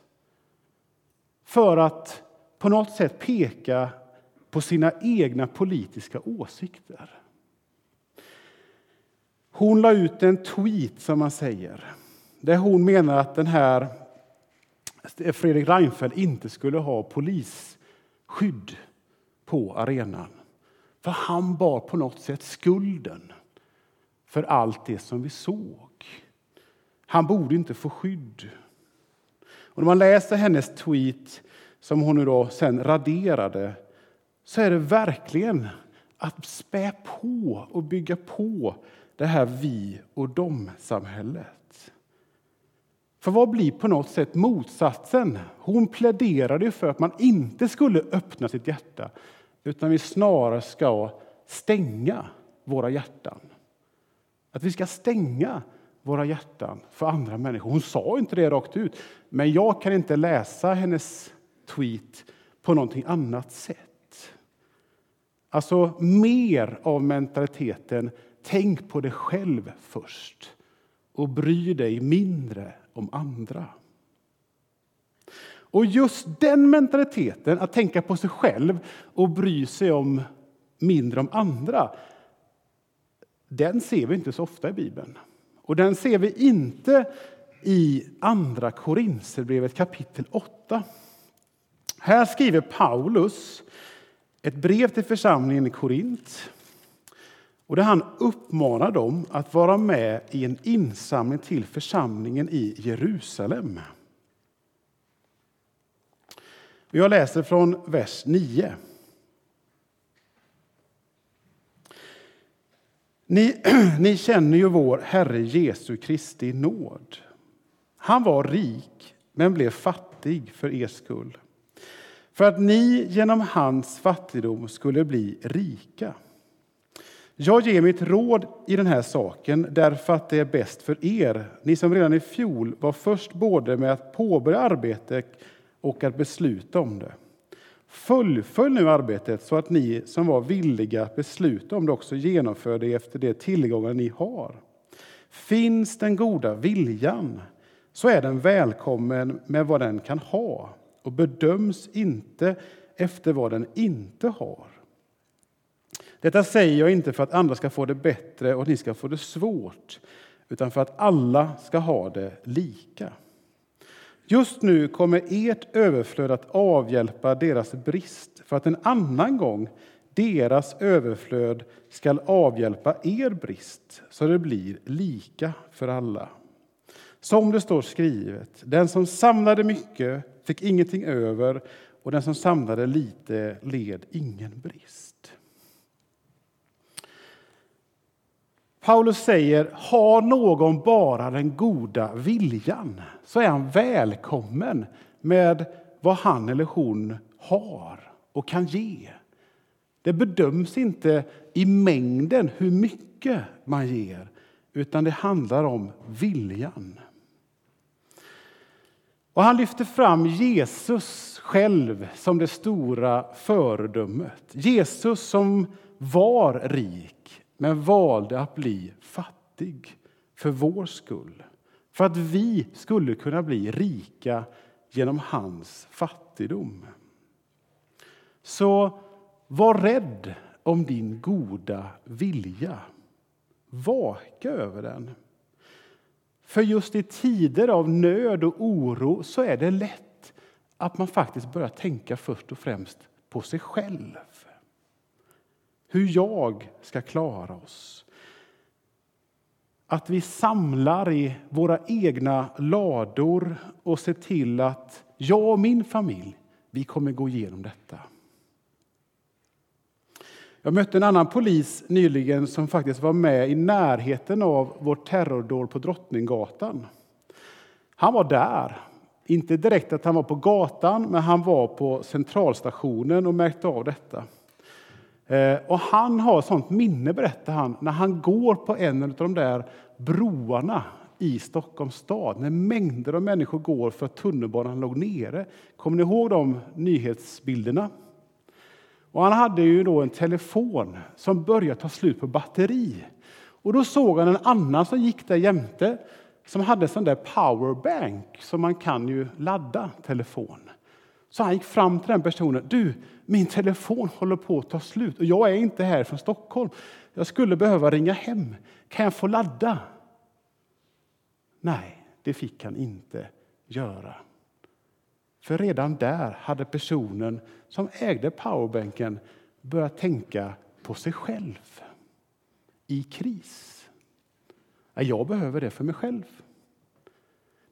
för 1.45 1.77
att 1.77 2.23
på 2.59 2.69
något 2.69 2.91
sätt 2.91 3.19
peka 3.19 3.89
på 4.51 4.61
sina 4.61 4.93
egna 5.03 5.47
politiska 5.47 6.21
åsikter. 6.25 7.11
Hon 9.51 9.81
la 9.81 9.93
ut 9.93 10.23
en 10.23 10.43
tweet, 10.43 11.01
som 11.01 11.19
man 11.19 11.31
säger, 11.31 11.85
där 12.41 12.57
hon 12.57 12.85
menar 12.85 13.17
att 13.17 13.35
den 13.35 13.47
här 13.47 13.87
Fredrik 15.33 15.69
Reinfeldt 15.69 16.17
inte 16.17 16.49
skulle 16.49 16.79
ha 16.79 17.03
polis 17.03 17.79
skydd 18.35 18.77
på 19.45 19.75
arenan. 19.77 20.29
För 21.01 21.11
han 21.11 21.57
bar 21.57 21.81
på 21.81 21.97
något 21.97 22.21
sätt 22.21 22.43
skulden 22.43 23.33
för 24.27 24.43
allt 24.43 24.87
det 24.87 24.99
som 24.99 25.23
vi 25.23 25.31
såg. 25.31 25.91
Han 27.07 27.27
borde 27.27 27.55
inte 27.55 27.75
få 27.75 27.91
skydd. 27.91 28.49
Och 29.47 29.83
när 29.83 29.85
man 29.85 29.99
läser 29.99 30.37
hennes 30.37 30.75
tweet, 30.75 31.43
som 31.81 32.01
hon 32.01 32.17
nu 32.17 32.25
då 32.25 32.49
sen 32.49 32.85
raderade, 32.85 33.73
så 34.45 34.61
är 34.61 34.71
det 34.71 34.79
verkligen 34.79 35.69
att 36.19 36.45
spä 36.45 36.93
på 37.05 37.67
och 37.71 37.83
bygga 37.83 38.17
på 38.17 38.77
det 39.17 39.27
här 39.27 39.47
vi 39.47 40.01
och 40.15 40.29
dom-samhället. 40.29 41.47
För 43.25 43.31
vad 43.31 43.51
blir 43.51 43.71
på 43.71 43.89
något 43.89 44.09
sätt 44.09 44.35
motsatsen? 44.35 45.39
Hon 45.59 45.89
pläderade 45.89 46.71
för 46.71 46.89
att 46.89 46.99
man 46.99 47.13
inte 47.19 47.69
skulle 47.69 48.01
öppna 48.13 48.49
sitt 48.49 48.67
hjärta 48.67 49.11
utan 49.63 49.91
vi 49.91 49.99
snarare 49.99 50.61
ska 50.61 51.11
stänga 51.47 52.27
våra 52.65 52.91
hjärtan. 52.91 53.41
Att 54.51 54.63
vi 54.63 54.73
ska 54.73 54.87
stänga 54.87 55.63
våra 56.03 56.25
hjärtan 56.25 56.81
för 56.91 57.07
andra 57.07 57.39
människor. 57.39 57.71
Hon 57.71 57.81
sa 57.81 58.19
inte 58.19 58.37
det 58.37 58.51
rakt 58.51 58.77
ut, 58.77 58.97
men 59.29 59.53
jag 59.53 59.83
kan 59.83 59.93
inte 59.93 60.17
läsa 60.17 60.75
hennes 60.75 61.33
tweet 61.67 62.25
på 62.63 62.75
någonting 62.75 63.05
annat 63.07 63.53
sätt. 63.53 64.33
Alltså 65.51 65.95
mer 66.01 66.81
av 66.83 67.03
mentaliteten 67.03 68.11
tänk 68.43 68.89
på 68.89 69.01
dig 69.01 69.11
själv 69.11 69.73
först 69.81 70.54
och 71.15 71.29
bry 71.29 71.75
dig 71.75 72.01
mindre 72.01 72.73
om 72.93 73.09
andra. 73.13 73.67
Och 75.75 75.87
just 75.87 76.41
den 76.41 76.71
mentaliteten, 76.71 77.59
att 77.59 77.73
tänka 77.73 78.03
på 78.03 78.17
sig 78.17 78.31
själv 78.31 78.79
och 79.03 79.31
bry 79.31 79.67
sig 79.67 79.93
om 79.93 80.23
mindre 80.79 81.21
om 81.21 81.29
andra, 81.33 81.91
den 83.49 83.81
ser 83.81 84.07
vi 84.07 84.15
inte 84.15 84.33
så 84.33 84.43
ofta 84.43 84.69
i 84.69 84.73
Bibeln. 84.73 85.19
Och 85.63 85.77
den 85.77 85.95
ser 85.95 86.19
vi 86.19 86.31
inte 86.31 87.13
i 87.63 88.07
Andra 88.21 88.71
Korinthierbrevet 88.71 89.75
kapitel 89.75 90.25
8. 90.31 90.83
Här 91.99 92.25
skriver 92.25 92.61
Paulus 92.61 93.63
ett 94.43 94.55
brev 94.55 94.89
till 94.89 95.05
församlingen 95.05 95.67
i 95.67 95.71
Korint 95.71 96.51
och 97.67 97.77
där 97.77 97.83
han 97.83 98.03
uppmanar 98.19 98.91
dem 98.91 99.27
att 99.31 99.55
vara 99.55 99.77
med 99.77 100.21
i 100.31 100.45
en 100.45 100.59
insamling 100.63 101.39
till 101.39 101.65
församlingen 101.65 102.49
i 102.49 102.75
Jerusalem. 102.79 103.81
Jag 106.91 107.11
läser 107.11 107.43
från 107.43 107.81
vers 107.87 108.23
9. 108.27 108.75
Ni, 113.27 113.63
ni 114.01 114.17
känner 114.17 114.59
ju 114.59 114.69
vår 114.69 115.01
Herre 115.05 115.43
Jesu 115.43 115.97
Kristi 115.97 116.53
nåd. 116.53 117.17
Han 117.97 118.23
var 118.23 118.45
rik, 118.45 119.15
men 119.33 119.55
blev 119.55 119.71
fattig 119.71 120.53
för 120.55 120.75
er 120.75 120.87
skull 120.87 121.39
för 122.35 122.45
att 122.45 122.61
ni 122.61 123.07
genom 123.11 123.41
hans 123.41 123.99
fattigdom 123.99 124.69
skulle 124.69 125.05
bli 125.05 125.39
rika. 125.43 126.15
Jag 127.37 127.63
ger 127.63 127.83
mitt 127.83 128.03
råd 128.03 128.47
i 128.67 128.77
den 128.77 128.87
här 128.87 129.03
saken 129.03 129.67
därför 129.71 130.13
att 130.13 130.29
det 130.29 130.39
är 130.39 130.45
bäst 130.45 130.83
för 130.83 131.05
er, 131.05 131.45
ni 131.63 131.77
som 131.77 131.95
redan 131.95 132.15
i 132.15 132.21
fjol 132.21 132.77
var 132.81 132.93
först 132.93 133.33
både 133.33 133.77
med 133.77 133.93
att 133.93 134.13
påbörja 134.13 134.59
arbetet 134.59 135.27
och 135.81 136.05
att 136.05 136.17
besluta 136.17 136.81
om 136.81 136.99
det. 136.99 137.13
Fullfölj 137.89 138.75
nu 138.75 138.91
arbetet 138.91 139.43
så 139.43 139.57
att 139.57 139.71
ni 139.71 140.03
som 140.05 140.27
var 140.27 140.41
villiga 140.41 141.03
att 141.03 141.17
besluta 141.17 141.77
om 141.77 141.87
det 141.87 141.93
också 141.93 142.17
genomför 142.17 142.79
det 142.79 142.95
efter 142.95 143.19
de 143.19 143.35
tillgångar 143.35 143.95
ni 143.95 144.09
har. 144.17 144.55
Finns 145.31 145.99
den 145.99 146.17
goda 146.17 146.55
viljan 146.55 147.41
så 147.93 148.09
är 148.09 148.23
den 148.23 148.41
välkommen 148.41 149.41
med 149.47 149.67
vad 149.67 149.81
den 149.81 150.01
kan 150.01 150.19
ha 150.19 150.75
och 151.03 151.13
bedöms 151.13 151.89
inte 151.93 152.57
efter 152.97 153.33
vad 153.33 153.51
den 153.51 153.67
inte 153.75 154.29
har. 154.29 154.74
Detta 156.25 156.45
säger 156.45 156.79
jag 156.79 156.91
inte 156.91 157.13
för 157.13 157.23
att 157.23 157.35
andra 157.35 157.55
ska 157.55 157.71
få 157.71 157.85
det 157.87 157.95
bättre 157.95 158.55
och 158.55 158.69
ni 158.69 158.77
ska 158.77 158.95
få 158.95 159.09
det 159.09 159.19
svårt, 159.19 160.01
utan 160.49 160.71
för 160.71 160.81
att 160.81 161.01
alla 161.01 161.57
ska 161.57 161.79
ha 161.79 162.11
det 162.11 162.33
lika. 162.43 163.13
Just 164.27 164.63
nu 164.63 164.89
kommer 164.89 165.23
ert 165.29 165.77
överflöd 165.77 166.31
att 166.31 166.51
avhjälpa 166.51 167.35
deras 167.35 167.73
brist 167.73 168.43
för 168.47 168.57
att 168.57 168.67
en 168.67 168.77
annan 168.83 169.37
gång 169.37 169.69
deras 170.15 170.77
överflöd 170.81 171.65
skall 171.91 172.21
avhjälpa 172.27 172.97
er 173.03 173.31
brist 173.31 174.03
så 174.11 174.27
det 174.27 174.39
blir 174.39 174.79
lika 174.85 175.53
för 175.73 175.89
alla. 175.89 176.29
Som 177.21 177.53
det 177.53 177.61
står 177.61 177.83
skrivet, 177.83 178.51
den 178.65 178.89
som 178.89 179.07
samlade 179.07 179.65
mycket 179.65 180.25
fick 180.45 180.63
ingenting 180.63 181.05
över 181.05 181.61
och 182.03 182.13
den 182.13 182.23
som 182.23 182.35
samlade 182.35 182.87
lite 182.87 183.57
led 183.63 184.07
ingen 184.11 184.61
brist. 184.61 185.04
Paulus 188.85 189.19
säger, 189.19 189.71
har 189.73 190.23
någon 190.23 190.81
bara 190.81 191.31
den 191.31 191.57
goda 191.57 192.15
viljan 192.15 193.01
så 193.25 193.41
är 193.41 193.49
han 193.49 193.71
välkommen 193.71 194.87
med 195.21 195.67
vad 196.01 196.17
han 196.17 196.49
eller 196.49 196.65
hon 196.65 197.17
har 197.39 198.13
och 198.33 198.49
kan 198.49 198.67
ge. 198.67 199.09
Det 200.03 200.13
bedöms 200.13 200.79
inte 200.79 201.25
i 201.55 201.67
mängden 201.67 202.51
hur 202.57 202.71
mycket 202.71 203.41
man 203.65 203.89
ger, 203.89 204.29
utan 204.73 205.05
det 205.05 205.11
handlar 205.11 205.65
om 205.65 205.93
viljan. 206.07 207.01
Och 209.33 209.43
han 209.43 209.57
lyfter 209.57 209.85
fram 209.85 210.27
Jesus 210.27 211.39
själv 211.43 212.09
som 212.15 212.39
det 212.39 212.47
stora 212.47 213.25
föredömet. 213.35 214.45
Jesus 214.53 215.21
som 215.21 215.67
var 215.99 216.61
rik, 216.65 217.24
men 217.57 217.81
valde 217.81 218.41
att 218.41 218.55
bli 218.55 218.93
fattig 219.01 219.99
för 220.35 220.51
vår 220.51 220.87
skull. 220.87 221.43
För 221.93 222.05
att 222.05 222.17
vi 222.17 222.67
skulle 222.73 223.15
kunna 223.15 223.43
bli 223.43 223.71
rika 223.71 224.45
genom 224.91 225.19
hans 225.19 225.87
fattigdom. 225.91 226.87
Så 228.43 228.99
var 229.47 229.75
rädd 229.75 230.35
om 230.63 230.85
din 230.85 231.21
goda 231.21 231.87
vilja. 232.05 232.79
Vaka 233.71 234.51
över 234.51 234.83
den. 234.83 235.11
För 236.43 236.63
just 236.63 236.95
i 236.95 237.03
tider 237.03 237.69
av 237.69 237.89
nöd 237.89 238.45
och 238.45 238.55
oro 238.59 239.23
så 239.23 239.43
är 239.43 239.57
det 239.57 239.71
lätt 239.71 240.33
att 240.77 240.99
man 240.99 241.07
faktiskt 241.07 241.53
börjar 241.53 241.69
tänka 241.69 242.17
först 242.17 242.53
och 242.53 242.59
främst 242.59 242.99
på 243.29 243.41
sig 243.41 243.59
själv. 243.59 244.19
Hur 245.95 246.17
jag 246.17 246.71
ska 246.83 247.01
klara 247.01 247.55
oss. 247.55 248.05
Att 249.87 250.11
vi 250.11 250.21
samlar 250.21 251.13
i 251.13 251.35
våra 251.49 251.79
egna 251.87 252.47
lador 252.59 253.57
och 253.83 253.99
ser 253.99 254.13
till 254.13 254.61
att 254.61 255.05
jag 255.17 255.49
och 255.49 255.59
min 255.59 255.85
familj, 255.85 256.37
vi 256.71 256.85
kommer 256.85 257.13
gå 257.13 257.29
igenom 257.29 257.63
detta. 257.63 257.99
Jag 260.63 260.75
mötte 260.75 260.99
en 260.99 261.03
annan 261.03 261.27
polis 261.27 261.85
nyligen 261.89 262.47
som 262.47 262.69
faktiskt 262.69 263.03
var 263.03 263.13
med 263.13 263.51
i 263.51 263.55
närheten 263.55 264.43
av 264.43 264.77
vårt 264.81 265.09
terrordåd 265.09 265.71
på 265.71 265.79
Drottninggatan. 265.79 266.87
Han 267.97 268.15
var 268.15 268.25
där. 268.25 268.81
Inte 269.27 269.57
direkt 269.57 269.93
att 269.93 270.05
han 270.05 270.15
var 270.15 270.23
på 270.23 270.35
gatan, 270.35 271.03
men 271.03 271.23
han 271.23 271.43
var 271.43 271.67
på 271.67 272.03
centralstationen 272.03 273.27
och 273.27 273.35
märkte 273.35 273.69
av 273.69 273.85
detta. 273.85 274.25
Eh, 275.27 275.57
och 275.69 275.79
han 275.79 276.21
har 276.21 276.43
sånt 276.43 276.71
minne, 276.71 277.13
berättar 277.13 277.53
han, 277.53 277.77
när 277.81 277.93
han 277.93 278.23
går 278.23 278.55
på 278.55 278.77
en 278.77 279.03
av 279.03 279.09
de 279.09 279.35
där 279.35 279.65
broarna 279.97 280.83
i 281.19 281.39
Stockholms 281.39 281.95
stad, 281.95 282.41
när 282.41 282.51
mängder 282.51 283.13
av 283.13 283.23
människor 283.23 283.59
går 283.59 283.91
för 283.91 284.07
att 284.07 284.17
tunnelbanan 284.17 284.81
låg 284.81 284.97
nere. 284.97 285.47
Kommer 285.77 285.97
ni 285.97 286.03
ihåg 286.03 286.31
de 286.31 286.61
nyhetsbilderna? 286.75 287.91
Och 289.13 289.23
han 289.23 289.33
hade 289.33 289.63
ju 289.63 289.85
då 289.85 290.03
en 290.03 290.11
telefon 290.11 290.97
som 291.17 291.45
började 291.45 291.81
ta 291.81 291.89
slut 291.89 292.21
på 292.21 292.27
batteri. 292.27 293.05
Och 293.63 293.73
då 293.73 293.85
såg 293.85 294.19
han 294.19 294.29
en 294.29 294.39
annan 294.43 294.87
som 294.87 295.01
gick 295.01 295.29
där 295.29 295.37
jämte 295.37 295.99
som 296.47 296.61
hade 296.61 296.89
sån 296.89 297.05
där 297.05 297.15
powerbank 297.15 298.39
som 298.41 298.61
man 298.61 298.75
kan 298.75 299.09
ju 299.09 299.27
ladda 299.37 299.91
telefon. 300.07 300.61
Så 301.31 301.43
han 301.43 301.53
gick 301.53 301.65
fram 301.65 302.01
till 302.01 302.09
den 302.09 302.23
personen. 302.23 302.65
Du, 302.69 302.95
min 303.27 303.47
telefon 303.47 304.09
håller 304.09 304.37
på 304.37 304.59
att 304.59 304.71
ta 304.71 304.81
slut 304.81 305.19
och 305.19 305.25
jag 305.25 305.51
är 305.51 305.55
inte 305.55 305.85
här 305.85 306.05
från 306.05 306.19
Stockholm. 306.19 306.71
Jag 307.15 307.27
skulle 307.27 307.57
behöva 307.57 307.91
ringa 307.91 308.13
hem. 308.13 308.57
Kan 308.89 309.05
jag 309.05 309.15
få 309.15 309.27
ladda? 309.27 309.79
Nej, 311.61 312.07
det 312.23 312.35
fick 312.35 312.65
han 312.65 312.77
inte 312.77 313.29
göra. 313.67 314.15
För 315.41 315.59
redan 315.59 315.97
där 315.97 316.37
hade 316.41 316.65
personen 316.65 317.41
som 317.69 317.89
ägde 317.93 318.31
powerbanken 318.31 319.19
börjat 319.61 319.99
tänka 319.99 320.55
på 320.83 320.95
sig 320.95 321.13
själv 321.13 321.81
i 322.87 323.03
kris. 323.03 323.89
Jag 324.95 325.27
behöver 325.27 325.61
det 325.61 325.71
för 325.71 325.85
mig 325.85 325.95
själv. 325.95 326.43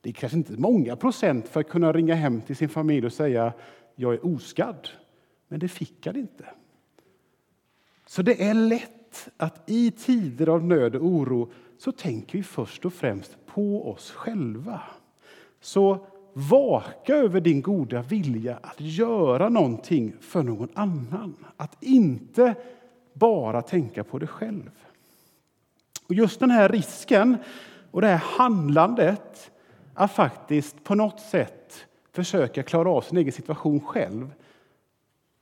Det 0.01 0.09
är 0.09 0.13
kanske 0.13 0.39
inte 0.39 0.53
många 0.53 0.97
procent 0.97 1.49
för 1.49 1.61
att 1.61 1.69
kunna 1.69 1.93
ringa 1.93 2.15
hem 2.15 2.41
till 2.41 2.57
sin 2.57 2.69
familj 2.69 3.07
och 3.07 3.13
säga 3.13 3.53
jag 3.95 4.15
är 4.15 4.27
oskadd. 4.27 4.89
Men 5.53 5.61
det 5.61 5.69
fick 5.69 6.07
han 6.07 6.17
inte. 6.17 6.45
Så 8.07 8.23
det 8.23 8.43
är 8.43 8.55
lätt 8.55 9.29
att 9.37 9.63
i 9.67 9.91
tider 9.91 10.49
av 10.49 10.65
nöd 10.65 10.97
och 10.97 11.07
oro 11.07 11.53
så 11.79 11.93
tänker 11.93 12.39
vi 12.39 12.45
först 12.45 12.85
och 12.85 12.93
främst 12.93 13.37
på 13.47 13.91
oss 13.91 14.11
själva. 14.11 14.81
Så 15.61 16.07
vaka 16.33 17.15
över 17.15 17.41
din 17.41 17.63
goda 17.63 18.03
vilja 18.03 18.59
att 18.63 18.81
göra 18.81 19.49
någonting 19.49 20.15
för 20.21 20.43
någon 20.43 20.69
annan. 20.75 21.45
Att 21.57 21.83
inte 21.83 22.55
bara 23.13 23.63
tänka 23.63 24.05
på 24.05 24.19
dig 24.19 24.29
själv. 24.29 24.71
Och 26.09 26.15
just 26.15 26.41
den 26.41 26.51
här 26.51 26.69
risken 26.69 27.37
och 27.91 28.01
det 28.01 28.07
här 28.07 28.25
handlandet 28.39 29.51
att 29.95 30.13
faktiskt 30.13 30.85
på 30.85 30.95
något 30.95 31.21
sätt 31.21 31.87
försöka 32.13 32.63
klara 32.63 32.91
av 32.91 33.01
sin 33.01 33.19
egen 33.19 33.33
situation 33.33 33.81
själv 33.81 34.31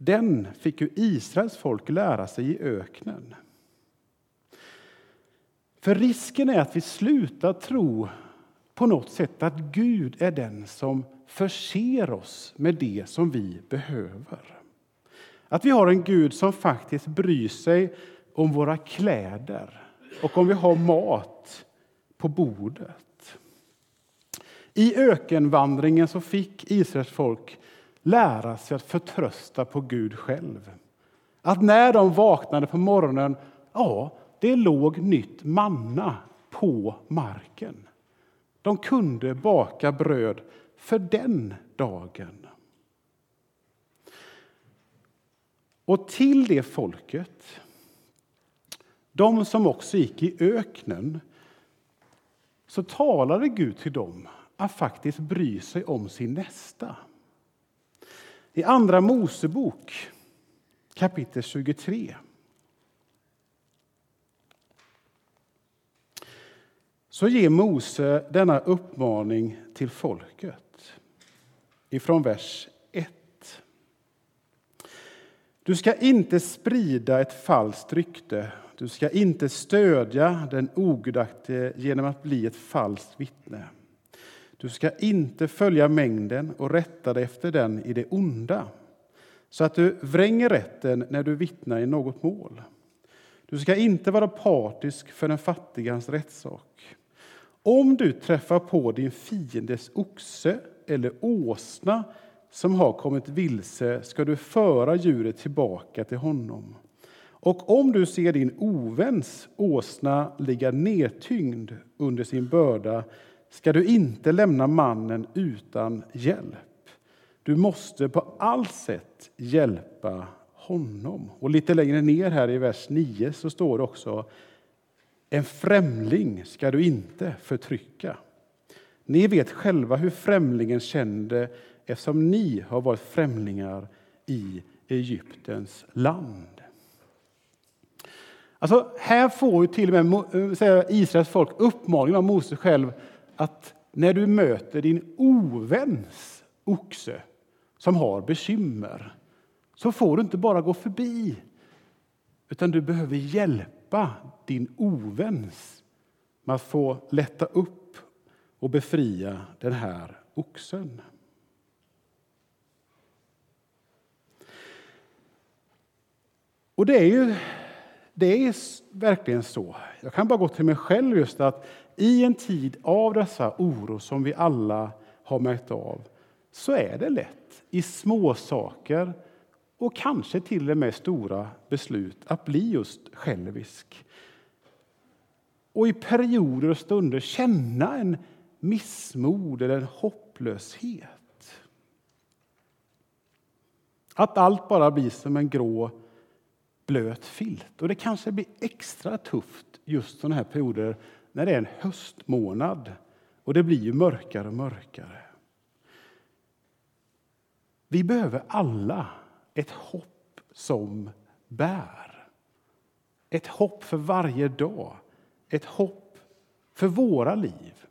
den 0.02 0.48
fick 0.58 0.80
ju 0.80 0.90
Israels 0.94 1.56
folk 1.56 1.88
lära 1.88 2.26
sig 2.26 2.50
i 2.50 2.58
öknen. 2.58 3.34
För 5.80 5.94
risken 5.94 6.48
är 6.48 6.58
att 6.58 6.76
vi 6.76 6.80
slutar 6.80 7.52
tro 7.52 8.08
på 8.74 8.86
något 8.86 9.10
sätt 9.10 9.42
att 9.42 9.58
Gud 9.58 10.16
är 10.22 10.30
den 10.30 10.66
som 10.66 11.04
förser 11.26 12.10
oss 12.10 12.54
med 12.56 12.74
det 12.74 13.08
som 13.08 13.30
vi 13.30 13.60
behöver. 13.68 14.60
Att 15.48 15.64
vi 15.64 15.70
har 15.70 15.86
en 15.86 16.02
Gud 16.02 16.34
som 16.34 16.52
faktiskt 16.52 17.06
bryr 17.06 17.48
sig 17.48 17.94
om 18.34 18.52
våra 18.52 18.76
kläder 18.76 19.82
och 20.22 20.38
om 20.38 20.48
vi 20.48 20.54
har 20.54 20.76
mat 20.76 21.66
på 22.16 22.28
bordet. 22.28 23.38
I 24.74 24.96
ökenvandringen 24.96 26.08
så 26.08 26.20
fick 26.20 26.70
Israels 26.70 27.08
folk 27.08 27.58
lära 28.02 28.56
sig 28.56 28.74
att 28.74 28.82
förtrösta 28.82 29.64
på 29.64 29.80
Gud 29.80 30.18
själv. 30.18 30.70
Att 31.42 31.62
när 31.62 31.92
de 31.92 32.12
vaknade 32.12 32.66
på 32.66 32.78
morgonen, 32.78 33.36
ja, 33.72 34.18
det 34.40 34.56
låg 34.56 34.98
nytt 34.98 35.44
manna 35.44 36.16
på 36.50 36.94
marken. 37.08 37.88
De 38.62 38.76
kunde 38.76 39.34
baka 39.34 39.92
bröd 39.92 40.40
för 40.76 40.98
den 40.98 41.54
dagen. 41.76 42.46
Och 45.84 46.08
till 46.08 46.46
det 46.46 46.62
folket, 46.62 47.60
de 49.12 49.44
som 49.44 49.66
också 49.66 49.96
gick 49.96 50.22
i 50.22 50.36
öknen, 50.40 51.20
så 52.66 52.82
talade 52.82 53.48
Gud 53.48 53.78
till 53.78 53.92
dem 53.92 54.28
att 54.56 54.72
faktiskt 54.72 55.18
bry 55.18 55.60
sig 55.60 55.84
om 55.84 56.08
sin 56.08 56.34
nästa. 56.34 56.96
I 58.52 58.62
Andra 58.62 59.00
Mosebok 59.00 60.10
kapitel 60.94 61.42
23 61.42 62.14
så 67.08 67.28
ger 67.28 67.48
Mose 67.48 68.24
denna 68.30 68.58
uppmaning 68.58 69.56
till 69.74 69.90
folket 69.90 70.92
ifrån 71.90 72.22
vers 72.22 72.68
1. 72.92 73.62
Du 75.62 75.76
ska 75.76 75.94
inte 75.94 76.40
sprida 76.40 77.20
ett 77.20 77.44
falskt 77.44 77.92
rykte. 77.92 78.52
Du 78.78 78.88
ska 78.88 79.10
inte 79.10 79.48
stödja 79.48 80.48
den 80.50 80.70
ogudaktige 80.74 81.72
genom 81.76 82.06
att 82.06 82.22
bli 82.22 82.46
ett 82.46 82.56
falskt 82.56 83.20
vittne. 83.20 83.64
Du 84.60 84.68
ska 84.68 84.90
inte 84.98 85.48
följa 85.48 85.88
mängden 85.88 86.54
och 86.56 86.70
rätta 86.70 87.14
dig 87.14 87.24
efter 87.24 87.52
den 87.52 87.84
i 87.84 87.92
det 87.92 88.04
onda 88.04 88.68
så 89.50 89.64
att 89.64 89.74
du 89.74 89.96
vränger 90.00 90.48
rätten 90.48 91.06
när 91.08 91.22
du 91.22 91.34
vittnar 91.34 91.80
i 91.80 91.86
något 91.86 92.22
mål. 92.22 92.62
Du 93.46 93.58
ska 93.58 93.76
inte 93.76 94.10
vara 94.10 94.28
partisk 94.28 95.08
för 95.08 95.28
den 95.28 95.38
fattigans 95.38 96.08
rättssak. 96.08 96.96
Om 97.62 97.96
du 97.96 98.12
träffar 98.12 98.58
på 98.58 98.92
din 98.92 99.10
fiendes 99.10 99.90
oxe 99.94 100.60
eller 100.86 101.12
åsna 101.20 102.04
som 102.50 102.74
har 102.74 102.92
kommit 102.92 103.28
vilse 103.28 104.02
ska 104.02 104.24
du 104.24 104.36
föra 104.36 104.96
djuret 104.96 105.38
tillbaka 105.38 106.04
till 106.04 106.18
honom. 106.18 106.74
Och 107.42 107.80
om 107.80 107.92
du 107.92 108.06
ser 108.06 108.32
din 108.32 108.54
oväns 108.58 109.48
åsna 109.56 110.32
ligga 110.38 110.70
nedtyngd 110.70 111.72
under 111.96 112.24
sin 112.24 112.48
börda 112.48 113.04
ska 113.50 113.72
du 113.72 113.84
inte 113.84 114.32
lämna 114.32 114.66
mannen 114.66 115.26
utan 115.34 116.02
hjälp. 116.12 116.54
Du 117.42 117.56
måste 117.56 118.08
på 118.08 118.34
allt 118.38 118.74
sätt 118.74 119.30
hjälpa 119.36 120.26
honom. 120.52 121.30
Och 121.38 121.50
lite 121.50 121.74
längre 121.74 122.00
ner 122.00 122.30
här 122.30 122.50
i 122.50 122.58
vers 122.58 122.88
9 122.88 123.32
så 123.32 123.50
står 123.50 123.78
det 123.78 123.84
också 123.84 124.24
en 125.30 125.44
främling 125.44 126.44
ska 126.44 126.70
du 126.70 126.84
inte 126.84 127.34
förtrycka. 127.42 128.16
Ni 129.04 129.26
vet 129.26 129.50
själva 129.50 129.96
hur 129.96 130.10
främlingen 130.10 130.80
kände 130.80 131.48
eftersom 131.86 132.30
ni 132.30 132.64
har 132.68 132.80
varit 132.80 133.00
främlingar 133.00 133.88
i 134.26 134.62
Egyptens 134.88 135.84
land. 135.92 136.60
Alltså, 138.58 138.90
här 138.98 139.28
får 139.28 139.64
ju 139.64 139.72
till 139.72 139.94
och 139.94 140.06
med 140.06 140.62
eh, 140.62 140.84
Israels 140.88 141.28
folk 141.28 141.48
uppmaningen 141.58 142.16
av 142.16 142.24
Moses 142.24 142.58
själv 142.58 142.92
att 143.40 143.74
när 143.92 144.14
du 144.14 144.26
möter 144.26 144.82
din 144.82 145.14
oväns 145.16 146.44
oxe 146.64 147.22
som 147.78 147.96
har 147.96 148.20
bekymmer 148.20 149.16
så 149.74 149.92
får 149.92 150.16
du 150.16 150.22
inte 150.22 150.36
bara 150.36 150.60
gå 150.60 150.74
förbi 150.74 151.42
utan 152.48 152.70
du 152.70 152.80
behöver 152.80 153.16
hjälpa 153.16 154.14
din 154.46 154.74
oväns 154.76 155.84
med 156.44 156.54
att 156.54 156.62
få 156.62 157.08
lätta 157.10 157.44
upp 157.44 157.96
och 158.58 158.70
befria 158.70 159.40
den 159.60 159.72
här 159.72 160.20
oxen. 160.34 161.00
Och 166.74 166.86
det 166.86 166.98
är 166.98 167.06
ju 167.06 167.34
det 168.14 168.46
är 168.46 168.54
verkligen 168.90 169.42
så. 169.42 169.76
Jag 170.00 170.12
kan 170.12 170.28
bara 170.28 170.38
gå 170.38 170.48
till 170.48 170.64
mig 170.64 170.76
själv 170.76 171.18
just 171.18 171.40
att 171.40 171.66
i 171.96 172.24
en 172.24 172.34
tid 172.34 172.76
av 172.82 173.14
dessa 173.14 173.54
oro 173.58 173.98
som 173.98 174.22
vi 174.22 174.34
alla 174.34 174.92
har 175.24 175.38
märkt 175.38 175.70
av 175.70 176.08
så 176.52 176.72
är 176.72 176.98
det 176.98 177.10
lätt 177.10 177.62
i 177.70 177.82
små 177.82 178.34
saker 178.34 179.12
och 179.78 179.96
kanske 179.96 180.40
till 180.40 180.70
och 180.70 180.76
med 180.76 180.94
stora 180.94 181.48
beslut 181.68 182.18
att 182.26 182.44
bli 182.44 182.70
just 182.70 183.00
självisk. 183.12 184.04
Och 185.72 185.88
i 185.88 185.92
perioder 185.92 186.68
och 186.68 186.78
stunder 186.78 187.20
känna 187.20 187.98
en 187.98 188.16
missmod 188.58 189.62
eller 189.62 189.76
en 189.76 189.84
hopplöshet. 189.84 191.60
Att 194.14 194.38
allt 194.38 194.68
bara 194.68 194.90
blir 194.90 195.10
som 195.10 195.36
en 195.36 195.48
grå 195.48 195.90
blöt 196.86 197.24
filt. 197.24 197.82
Och 197.82 197.88
det 197.88 197.94
kanske 197.94 198.32
blir 198.32 198.46
extra 198.60 199.18
tufft 199.18 199.66
just 199.84 200.20
sådana 200.20 200.34
här 200.34 200.44
perioder 200.44 200.96
när 201.32 201.46
det 201.46 201.52
är 201.52 201.58
en 201.58 201.68
höstmånad 201.78 202.92
och 203.44 203.54
det 203.54 203.62
blir 203.62 203.80
ju 203.80 203.92
mörkare 203.92 204.48
och 204.48 204.54
mörkare. 204.54 205.22
Vi 207.88 208.04
behöver 208.04 208.42
alla 208.46 209.06
ett 209.54 209.70
hopp 209.70 210.40
som 210.52 211.10
bär. 211.48 212.28
Ett 213.30 213.46
hopp 213.46 213.84
för 213.84 213.96
varje 213.96 214.48
dag. 214.48 214.96
Ett 215.48 215.64
hopp 215.64 216.18
för 216.74 216.86
våra 216.86 217.34
liv. 217.34 217.86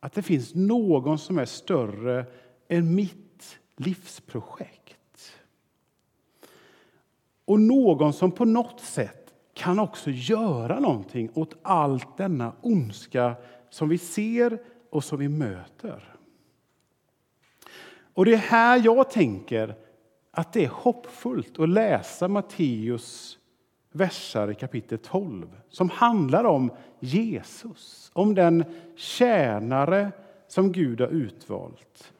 Att 0.00 0.12
det 0.12 0.22
finns 0.22 0.54
någon 0.54 1.18
som 1.18 1.38
är 1.38 1.44
större 1.44 2.26
än 2.68 2.94
mitt 2.94 3.58
livsprojekt. 3.76 5.40
Och 7.44 7.60
någon 7.60 8.12
som 8.12 8.32
på 8.32 8.44
något 8.44 8.80
sätt 8.80 9.23
kan 9.54 9.78
också 9.78 10.10
göra 10.10 10.80
någonting 10.80 11.30
åt 11.34 11.54
allt 11.62 12.16
denna 12.16 12.52
ondska 12.60 13.34
som 13.70 13.88
vi 13.88 13.98
ser 13.98 14.58
och 14.90 15.04
som 15.04 15.18
vi 15.18 15.28
möter. 15.28 16.16
Och 18.14 18.24
det 18.24 18.32
är 18.32 18.38
här 18.38 18.82
jag 18.84 19.10
tänker 19.10 19.74
att 20.30 20.52
det 20.52 20.64
är 20.64 20.68
hoppfullt 20.68 21.58
att 21.58 21.68
läsa 21.68 22.28
Matteus 22.28 23.38
versar 23.92 24.50
i 24.50 24.54
kapitel 24.54 24.98
12 24.98 25.60
som 25.68 25.90
handlar 25.90 26.44
om 26.44 26.70
Jesus, 27.00 28.10
om 28.14 28.34
den 28.34 28.64
tjänare 28.96 30.12
som 30.48 30.72
Gud 30.72 31.00
har 31.00 31.08
utvalt. 31.08 32.13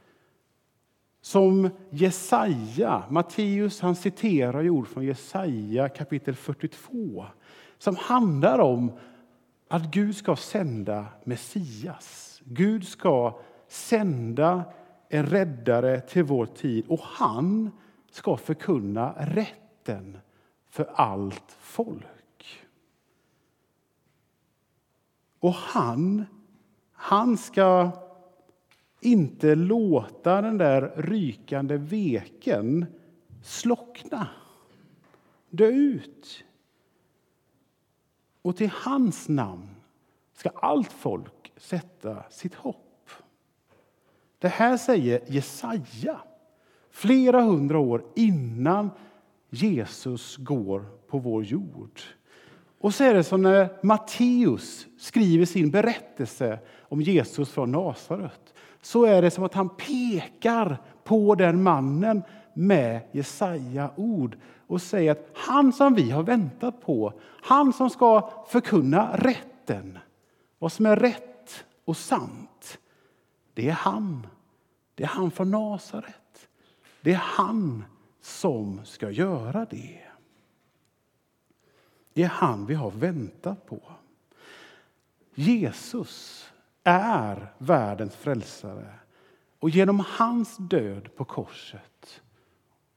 Som 1.25 1.71
Jesaja, 1.91 3.05
Matteus 3.11 3.81
han 3.81 3.97
citerar 3.97 4.69
ord 4.69 4.89
från 4.89 5.05
Jesaja 5.05 5.89
kapitel 5.89 6.35
42 6.35 7.27
som 7.79 7.97
handlar 7.97 8.59
om 8.59 8.93
att 9.69 9.83
Gud 9.83 10.17
ska 10.17 10.37
sända 10.37 11.07
Messias. 11.25 12.41
Gud 12.45 12.89
ska 12.89 13.41
sända 13.69 14.65
en 15.09 15.27
räddare 15.27 16.01
till 16.01 16.25
vår 16.25 16.47
tid 16.47 16.85
och 16.89 17.01
han 17.03 17.71
ska 18.11 18.37
förkunna 18.37 19.15
rätten 19.19 20.19
för 20.71 20.91
allt 20.95 21.57
folk. 21.61 22.65
Och 25.41 25.55
han, 25.55 26.27
han 26.93 27.37
ska 27.37 27.91
inte 29.05 29.55
låta 29.55 30.43
den 30.43 30.59
där 30.59 30.93
rykande 30.97 31.77
veken 31.77 32.87
slockna, 33.43 34.29
dö 35.51 35.67
ut. 35.67 36.45
Och 38.43 38.57
till 38.57 38.71
hans 38.73 39.29
namn 39.29 39.69
ska 40.35 40.49
allt 40.49 40.93
folk 40.93 41.53
sätta 41.57 42.23
sitt 42.31 42.55
hopp. 42.55 43.11
Det 44.39 44.49
här 44.49 44.77
säger 44.77 45.21
Jesaja 45.27 46.21
flera 46.91 47.43
hundra 47.43 47.79
år 47.79 48.05
innan 48.15 48.91
Jesus 49.51 50.37
går 50.37 50.87
på 51.07 51.19
vår 51.19 51.45
jord. 51.45 52.01
Och 52.79 52.95
så 52.95 53.05
är 53.05 53.15
det 53.15 53.25
som 53.25 53.43
när 53.43 53.69
Matteus 53.83 54.87
skriver 54.99 55.45
sin 55.45 55.71
berättelse 55.71 56.59
om 56.81 57.03
Jesus 57.03 57.51
från 57.51 57.73
Nasaret. 57.73 58.55
Så 58.85 59.05
är 59.05 59.23
det 59.23 59.31
som 59.31 59.45
att 59.45 59.55
han 59.55 59.69
pekar 59.69 60.79
på 61.05 61.35
den 61.35 61.63
mannen 61.63 62.23
med 62.55 63.01
Jesaja 63.13 63.91
ord 63.97 64.37
och 64.67 64.83
säger 64.83 65.13
att 65.13 65.31
han 65.35 65.73
som 65.73 65.95
vi 65.95 66.11
har 66.11 66.23
väntat 66.23 66.81
på, 66.81 67.13
han 67.43 67.73
som 67.73 67.91
ska 67.91 68.31
förkunna 68.49 69.17
rätten, 69.17 69.99
vad 70.59 70.73
som 70.73 70.87
är 70.87 70.97
rätt 70.97 71.65
och 71.85 71.97
sant, 71.97 72.79
det 73.55 73.69
är 73.69 73.73
han. 73.73 74.27
Det 74.95 75.03
är 75.03 75.09
han 75.09 75.31
från 75.31 75.51
Nasaret. 75.51 76.49
Det 77.01 77.13
är 77.13 77.23
han 77.23 77.85
som 78.21 78.81
ska 78.85 79.11
göra 79.11 79.67
det. 79.71 80.01
Det 82.13 82.23
är 82.23 82.29
han 82.29 82.67
vi 82.67 82.75
har 82.75 82.91
väntat 82.91 83.67
på. 83.67 83.81
Jesus 85.35 86.47
är 86.85 87.53
världens 87.59 88.17
frälsare. 88.17 88.95
Och 89.59 89.71
genom 89.71 90.01
hans 90.09 90.57
död 90.57 91.17
på 91.17 91.25
korset 91.25 92.23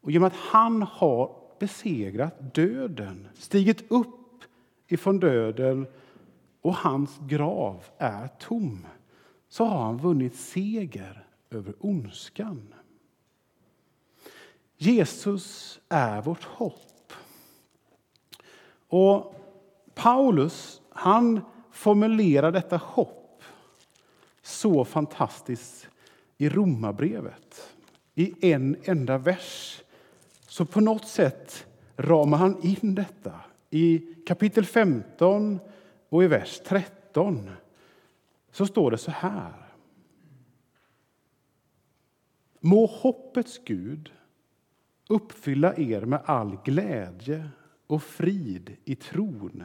och 0.01 0.11
genom 0.11 0.27
att 0.27 0.35
han 0.35 0.81
har 0.81 1.35
besegrat 1.59 2.55
döden, 2.55 3.27
stigit 3.33 3.91
upp 3.91 4.43
ifrån 4.87 5.19
döden 5.19 5.87
och 6.61 6.75
hans 6.75 7.17
grav 7.27 7.85
är 7.97 8.27
tom, 8.27 8.87
så 9.49 9.65
har 9.65 9.83
han 9.83 9.97
vunnit 9.97 10.35
seger 10.35 11.27
över 11.49 11.73
ondskan. 11.79 12.73
Jesus 14.77 15.79
är 15.89 16.21
vårt 16.21 16.43
hopp. 16.43 17.13
Och 18.87 19.35
Paulus 19.95 20.81
han 20.89 21.41
formulerar 21.71 22.51
detta 22.51 22.77
hopp 22.77 23.26
så 24.57 24.85
fantastiskt 24.85 25.87
i 26.37 26.49
Romarbrevet 26.49 27.75
i 28.15 28.53
en 28.53 28.75
enda 28.83 29.17
vers. 29.17 29.81
Så 30.47 30.65
på 30.65 30.81
något 30.81 31.07
sätt 31.07 31.67
ramar 31.95 32.37
han 32.37 32.63
in 32.63 32.95
detta. 32.95 33.39
I 33.69 33.99
kapitel 34.27 34.65
15 34.65 35.59
och 36.09 36.23
i 36.23 36.27
vers 36.27 36.61
13 36.65 37.49
så 38.51 38.65
står 38.65 38.91
det 38.91 38.97
så 38.97 39.11
här. 39.11 39.53
Må 42.59 42.85
hoppets 42.85 43.61
Gud 43.65 44.11
uppfylla 45.09 45.77
er 45.77 46.01
med 46.01 46.21
all 46.25 46.57
glädje 46.65 47.49
och 47.87 48.03
frid 48.03 48.77
i 48.85 48.95
tron 48.95 49.63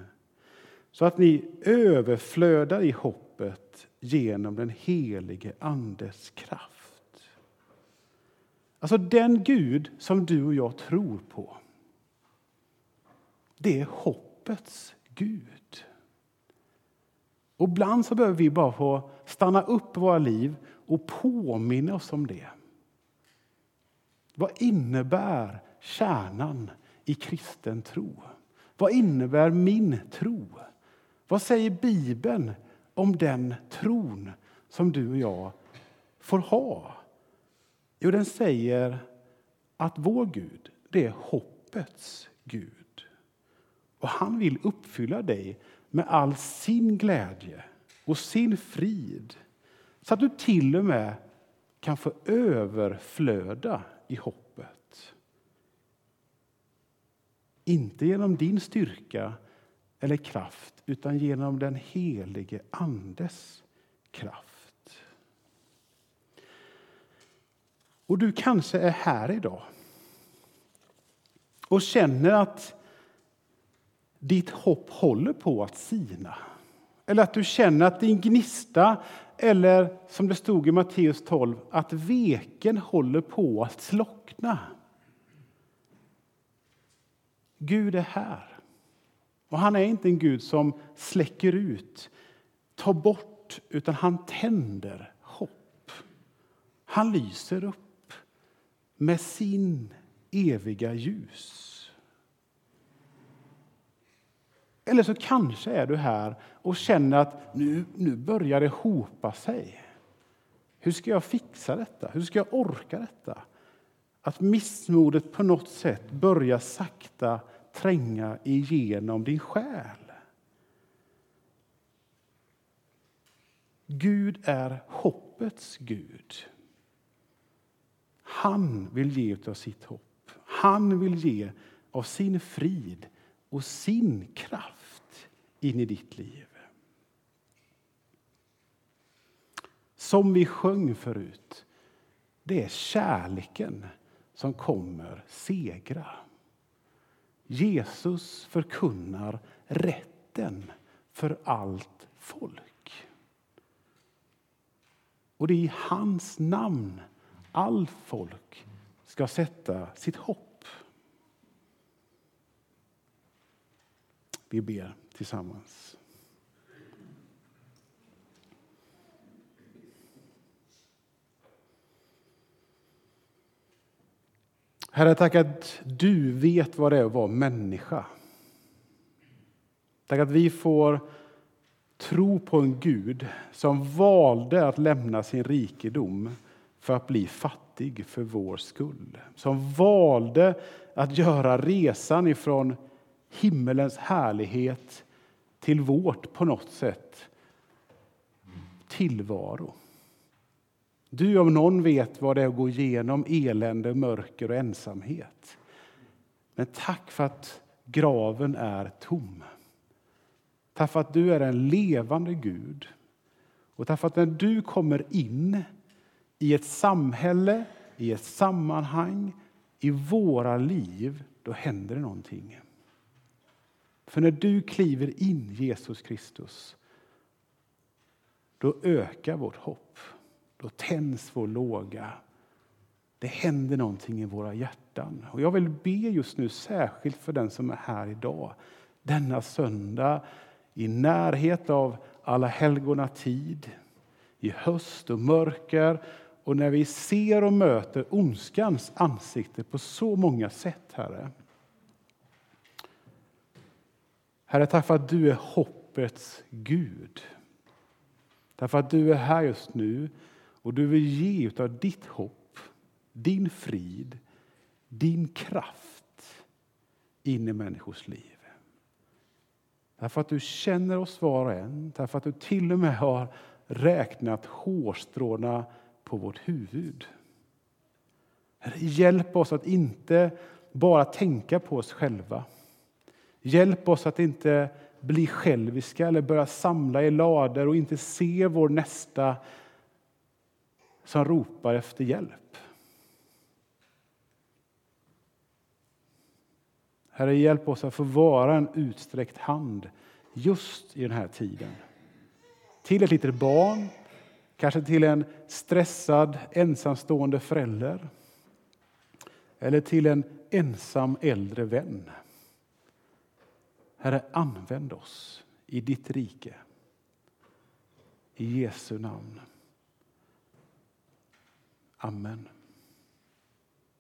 så 0.90 1.04
att 1.04 1.18
ni 1.18 1.44
överflödar 1.62 2.82
i 2.82 2.90
hoppet 2.90 3.88
genom 4.04 4.56
den 4.56 4.68
helige 4.68 5.52
Andes 5.58 6.30
kraft. 6.30 7.22
Alltså 8.78 8.98
den 8.98 9.44
Gud 9.44 9.90
som 9.98 10.26
du 10.26 10.44
och 10.44 10.54
jag 10.54 10.76
tror 10.76 11.18
på, 11.28 11.56
det 13.58 13.80
är 13.80 13.86
hoppets 13.90 14.94
Gud. 15.14 15.84
Och 17.56 17.68
ibland 17.68 18.06
så 18.06 18.14
behöver 18.14 18.36
vi 18.36 18.50
bara 18.50 18.72
få 18.72 19.10
stanna 19.24 19.62
upp 19.62 19.96
i 19.96 20.00
våra 20.00 20.18
liv 20.18 20.56
och 20.66 21.06
påminna 21.06 21.94
oss 21.94 22.12
om 22.12 22.26
det. 22.26 22.48
Vad 24.34 24.50
innebär 24.62 25.62
kärnan 25.80 26.70
i 27.04 27.14
kristen 27.14 27.82
tro? 27.82 28.22
Vad 28.76 28.92
innebär 28.92 29.50
min 29.50 30.00
tro? 30.10 30.48
Vad 31.28 31.42
säger 31.42 31.70
Bibeln 31.70 32.52
om 32.94 33.16
den 33.16 33.54
tron 33.70 34.30
som 34.68 34.92
du 34.92 35.10
och 35.10 35.16
jag 35.16 35.52
får 36.18 36.38
ha? 36.38 36.94
Jo, 38.00 38.10
den 38.10 38.24
säger 38.24 38.98
att 39.76 39.94
vår 39.96 40.26
Gud, 40.26 40.70
det 40.88 41.06
är 41.06 41.14
hoppets 41.16 42.28
Gud. 42.44 43.06
Och 43.98 44.08
han 44.08 44.38
vill 44.38 44.58
uppfylla 44.62 45.22
dig 45.22 45.58
med 45.90 46.06
all 46.08 46.34
sin 46.36 46.98
glädje 46.98 47.64
och 48.04 48.18
sin 48.18 48.56
frid 48.56 49.34
så 50.02 50.14
att 50.14 50.20
du 50.20 50.28
till 50.28 50.76
och 50.76 50.84
med 50.84 51.14
kan 51.80 51.96
få 51.96 52.12
överflöda 52.24 53.82
i 54.08 54.16
hoppet. 54.16 55.14
Inte 57.64 58.06
genom 58.06 58.36
din 58.36 58.60
styrka 58.60 59.32
eller 60.02 60.16
kraft, 60.16 60.82
utan 60.86 61.18
genom 61.18 61.58
den 61.58 61.74
helige 61.74 62.60
Andes 62.70 63.62
kraft. 64.10 64.98
Och 68.06 68.18
du 68.18 68.32
kanske 68.32 68.78
är 68.78 68.90
här 68.90 69.30
idag 69.30 69.62
och 71.68 71.82
känner 71.82 72.30
att 72.30 72.74
ditt 74.18 74.50
hopp 74.50 74.90
håller 74.90 75.32
på 75.32 75.64
att 75.64 75.76
sina. 75.76 76.38
Eller 77.06 77.22
att 77.22 77.34
du 77.34 77.44
känner 77.44 77.86
att 77.86 78.00
din 78.00 78.20
gnista 78.20 79.02
eller 79.38 79.98
som 80.08 80.28
det 80.28 80.34
stod 80.34 80.68
i 80.68 80.72
Matteus 80.72 81.24
12, 81.24 81.56
att 81.70 81.92
veken 81.92 82.78
håller 82.78 83.20
på 83.20 83.64
att 83.64 83.80
slockna. 83.80 84.58
Gud 87.58 87.94
är 87.94 88.00
här. 88.00 88.51
Och 89.52 89.58
han 89.58 89.76
är 89.76 89.84
inte 89.84 90.08
en 90.08 90.18
Gud 90.18 90.42
som 90.42 90.72
släcker 90.94 91.54
ut, 91.54 92.10
tar 92.74 92.92
bort, 92.92 93.60
utan 93.68 93.94
han 93.94 94.26
tänder 94.26 95.14
hopp. 95.20 95.90
Han 96.84 97.12
lyser 97.12 97.64
upp 97.64 98.12
med 98.96 99.20
sin 99.20 99.94
eviga 100.30 100.94
ljus. 100.94 101.90
Eller 104.84 105.02
så 105.02 105.14
kanske 105.14 105.70
är 105.70 105.86
du 105.86 105.96
här 105.96 106.34
och 106.52 106.76
känner 106.76 107.16
att 107.16 107.54
nu, 107.54 107.84
nu 107.94 108.16
börjar 108.16 108.60
det 108.60 108.68
hopa 108.68 109.32
sig. 109.32 109.82
Hur 110.78 110.92
ska 110.92 111.10
jag 111.10 111.24
fixa 111.24 111.76
detta? 111.76 112.08
Hur 112.08 112.22
ska 112.22 112.38
jag 112.38 112.54
orka 112.54 112.98
detta? 112.98 113.38
Att 114.22 114.40
missmodet 114.40 115.32
på 115.32 115.42
något 115.42 115.68
sätt 115.68 116.10
börjar 116.10 116.58
sakta 116.58 117.40
tränga 117.72 118.38
igenom 118.44 119.24
din 119.24 119.38
själ. 119.38 120.12
Gud 123.86 124.38
är 124.42 124.82
hoppets 124.88 125.78
Gud. 125.78 126.34
Han 128.22 128.94
vill 128.94 129.18
ge 129.18 129.36
av 129.46 129.54
sitt 129.54 129.84
hopp. 129.84 130.30
Han 130.44 130.98
vill 131.00 131.14
ge 131.14 131.50
av 131.90 132.02
sin 132.02 132.40
frid 132.40 133.06
och 133.48 133.64
sin 133.64 134.26
kraft 134.34 135.28
in 135.60 135.80
i 135.80 135.84
ditt 135.84 136.18
liv. 136.18 136.46
Som 139.96 140.32
vi 140.32 140.46
sjöng 140.46 140.94
förut, 140.94 141.66
det 142.42 142.64
är 142.64 142.68
kärleken 142.68 143.86
som 144.34 144.54
kommer 144.54 145.24
segra. 145.28 146.06
Jesus 147.52 148.44
förkunnar 148.44 149.38
rätten 149.66 150.72
för 151.12 151.38
allt 151.44 152.08
folk. 152.18 153.06
Och 155.36 155.48
det 155.48 155.54
är 155.54 155.58
i 155.58 155.72
hans 155.74 156.38
namn 156.38 157.00
all 157.52 157.86
folk 157.86 158.66
ska 159.04 159.28
sätta 159.28 159.94
sitt 159.94 160.16
hopp. 160.16 160.64
Vi 164.48 164.60
ber 164.60 164.96
tillsammans. 165.12 165.96
Herre, 174.94 175.14
tack 175.14 175.34
att 175.34 175.80
du 175.84 176.32
vet 176.32 176.78
vad 176.78 176.92
det 176.92 176.98
är 176.98 177.04
att 177.04 177.12
vara 177.12 177.26
människa. 177.26 178.04
Tack 180.06 180.20
att 180.20 180.30
vi 180.30 180.50
får 180.50 181.00
tro 181.96 182.38
på 182.38 182.58
en 182.58 182.80
Gud 182.80 183.26
som 183.52 183.84
valde 183.84 184.68
att 184.68 184.78
lämna 184.78 185.22
sin 185.22 185.44
rikedom 185.44 186.30
för 186.80 186.96
att 186.96 187.06
bli 187.06 187.26
fattig 187.26 188.06
för 188.06 188.22
vår 188.22 188.56
skull. 188.56 189.18
Som 189.34 189.72
valde 189.72 190.54
att 190.94 191.18
göra 191.18 191.58
resan 191.58 192.26
ifrån 192.26 192.76
himmelens 193.30 193.96
härlighet 193.96 195.04
till 195.60 195.80
vårt, 195.80 196.32
på 196.32 196.44
något 196.44 196.70
sätt, 196.70 197.16
tillvaro. 198.88 199.74
Du 201.14 201.38
om 201.38 201.54
någon 201.54 201.82
vet 201.82 202.22
vad 202.22 202.36
det 202.36 202.42
är 202.42 202.48
att 202.48 202.56
gå 202.56 202.68
igenom 202.68 203.24
elände, 203.28 203.94
mörker 203.94 204.50
och 204.50 204.56
ensamhet. 204.56 205.58
Men 206.54 206.66
tack 206.66 207.10
för 207.10 207.24
att 207.24 207.60
graven 207.84 208.56
är 208.56 208.90
tom. 209.00 209.44
Tack 210.72 210.90
för 210.90 211.00
att 211.00 211.12
du 211.12 211.34
är 211.34 211.40
en 211.40 211.68
levande 211.68 212.34
Gud. 212.34 212.88
Och 213.76 213.86
tack 213.86 214.00
för 214.00 214.06
att 214.06 214.16
när 214.16 214.26
du 214.26 214.62
kommer 214.62 215.04
in 215.10 215.62
i 216.38 216.54
ett 216.54 216.64
samhälle, 216.64 217.64
i 217.96 218.12
ett 218.12 218.24
sammanhang, 218.24 219.32
i 219.80 219.90
våra 219.90 220.56
liv, 220.56 221.24
då 221.42 221.52
händer 221.52 221.94
det 221.94 222.00
någonting. 222.00 222.60
För 224.06 224.20
när 224.20 224.30
du 224.30 224.62
kliver 224.62 225.22
in, 225.22 225.54
Jesus 225.54 226.02
Kristus, 226.02 226.76
då 228.58 228.76
ökar 228.82 229.36
vårt 229.36 229.56
hopp. 229.56 229.98
Då 230.62 230.68
tänds 230.68 231.30
vår 231.34 231.46
låga. 231.46 232.12
Det 233.18 233.26
händer 233.26 233.76
någonting 233.76 234.22
i 234.22 234.24
våra 234.24 234.54
hjärtan. 234.54 235.26
Och 235.32 235.40
jag 235.40 235.50
vill 235.50 235.68
be 235.68 235.90
just 235.90 236.38
nu 236.38 236.48
särskilt 236.48 237.16
för 237.16 237.32
den 237.32 237.50
som 237.50 237.70
är 237.70 237.76
här 237.76 238.06
idag, 238.06 238.54
denna 239.02 239.42
söndag, 239.42 240.20
i 240.74 240.88
närhet 240.88 241.70
av 241.70 241.96
alla 242.24 242.46
helgona 242.46 243.08
tid, 243.08 243.70
i 244.40 244.50
höst 244.50 245.10
och 245.10 245.18
mörker 245.18 246.02
och 246.44 246.56
när 246.56 246.70
vi 246.70 246.84
ser 246.84 247.44
och 247.44 247.52
möter 247.52 248.04
ondskans 248.10 248.92
ansikte 248.94 249.64
på 249.64 249.78
så 249.78 250.16
många 250.16 250.50
sätt, 250.50 250.92
Herre. 250.92 251.30
Herre, 254.44 254.66
tack 254.66 254.86
för 254.86 254.94
att 254.94 255.08
du 255.08 255.30
är 255.30 255.36
hoppets 255.40 256.42
Gud. 256.50 257.20
Därför 258.56 258.78
att 258.78 258.90
du 258.90 259.12
är 259.12 259.16
här 259.16 259.42
just 259.42 259.74
nu 259.74 260.10
och 260.62 260.74
du 260.74 260.86
vill 260.86 261.06
ge 261.06 261.50
av 261.62 261.78
ditt 261.78 262.06
hopp, 262.06 262.58
din 263.12 263.50
frid, 263.50 264.18
din 264.88 265.28
kraft 265.28 266.44
in 267.22 267.48
i 267.48 267.52
människors 267.52 268.08
liv. 268.08 268.36
Därför 269.98 270.20
att 270.20 270.28
du 270.28 270.40
känner 270.40 270.98
oss 270.98 271.22
var 271.22 271.44
och 271.44 271.52
en, 271.52 271.92
därför 271.96 272.18
att 272.18 272.24
du 272.24 272.32
till 272.32 272.72
och 272.72 272.78
med 272.78 272.96
har 272.96 273.26
räknat 273.66 274.46
hårstråna 274.46 275.64
på 276.04 276.16
vårt 276.16 276.38
huvud. 276.44 277.04
Hjälp 278.76 279.36
oss 279.36 279.52
att 279.52 279.66
inte 279.66 280.30
bara 280.72 281.04
tänka 281.04 281.60
på 281.60 281.76
oss 281.76 281.92
själva. 281.92 282.44
Hjälp 283.42 283.88
oss 283.88 284.06
att 284.06 284.18
inte 284.18 284.68
bli 285.00 285.26
själviska 285.26 286.08
eller 286.08 286.20
börja 286.20 286.46
samla 286.46 287.02
i 287.02 287.10
lador 287.10 287.68
och 287.68 287.76
inte 287.76 287.96
se 287.96 288.46
vår 288.46 288.68
nästa 288.68 289.36
som 291.04 291.24
ropar 291.24 291.74
efter 291.74 292.04
hjälp. 292.04 292.56
Herre, 297.10 297.34
hjälp 297.34 297.68
oss 297.68 297.84
att 297.84 297.94
få 297.94 298.02
vara 298.02 298.56
en 298.56 298.68
utsträckt 298.74 299.38
hand 299.38 299.90
just 300.34 300.96
i 300.96 301.02
den 301.02 301.10
här 301.10 301.28
tiden. 301.28 301.72
Till 302.82 303.02
ett 303.02 303.10
litet 303.10 303.34
barn, 303.34 303.88
kanske 304.56 304.82
till 304.82 305.04
en 305.04 305.24
stressad 305.48 306.38
ensamstående 306.50 307.40
förälder 307.40 308.08
eller 309.58 309.80
till 309.80 310.06
en 310.06 310.24
ensam 310.50 311.16
äldre 311.20 311.64
vän. 311.64 312.10
Herre, 313.98 314.24
använd 314.32 314.92
oss 314.92 315.44
i 315.66 315.80
ditt 315.80 316.10
rike. 316.10 316.54
I 318.34 318.60
Jesu 318.60 318.98
namn. 318.98 319.40
Amen. 322.02 322.48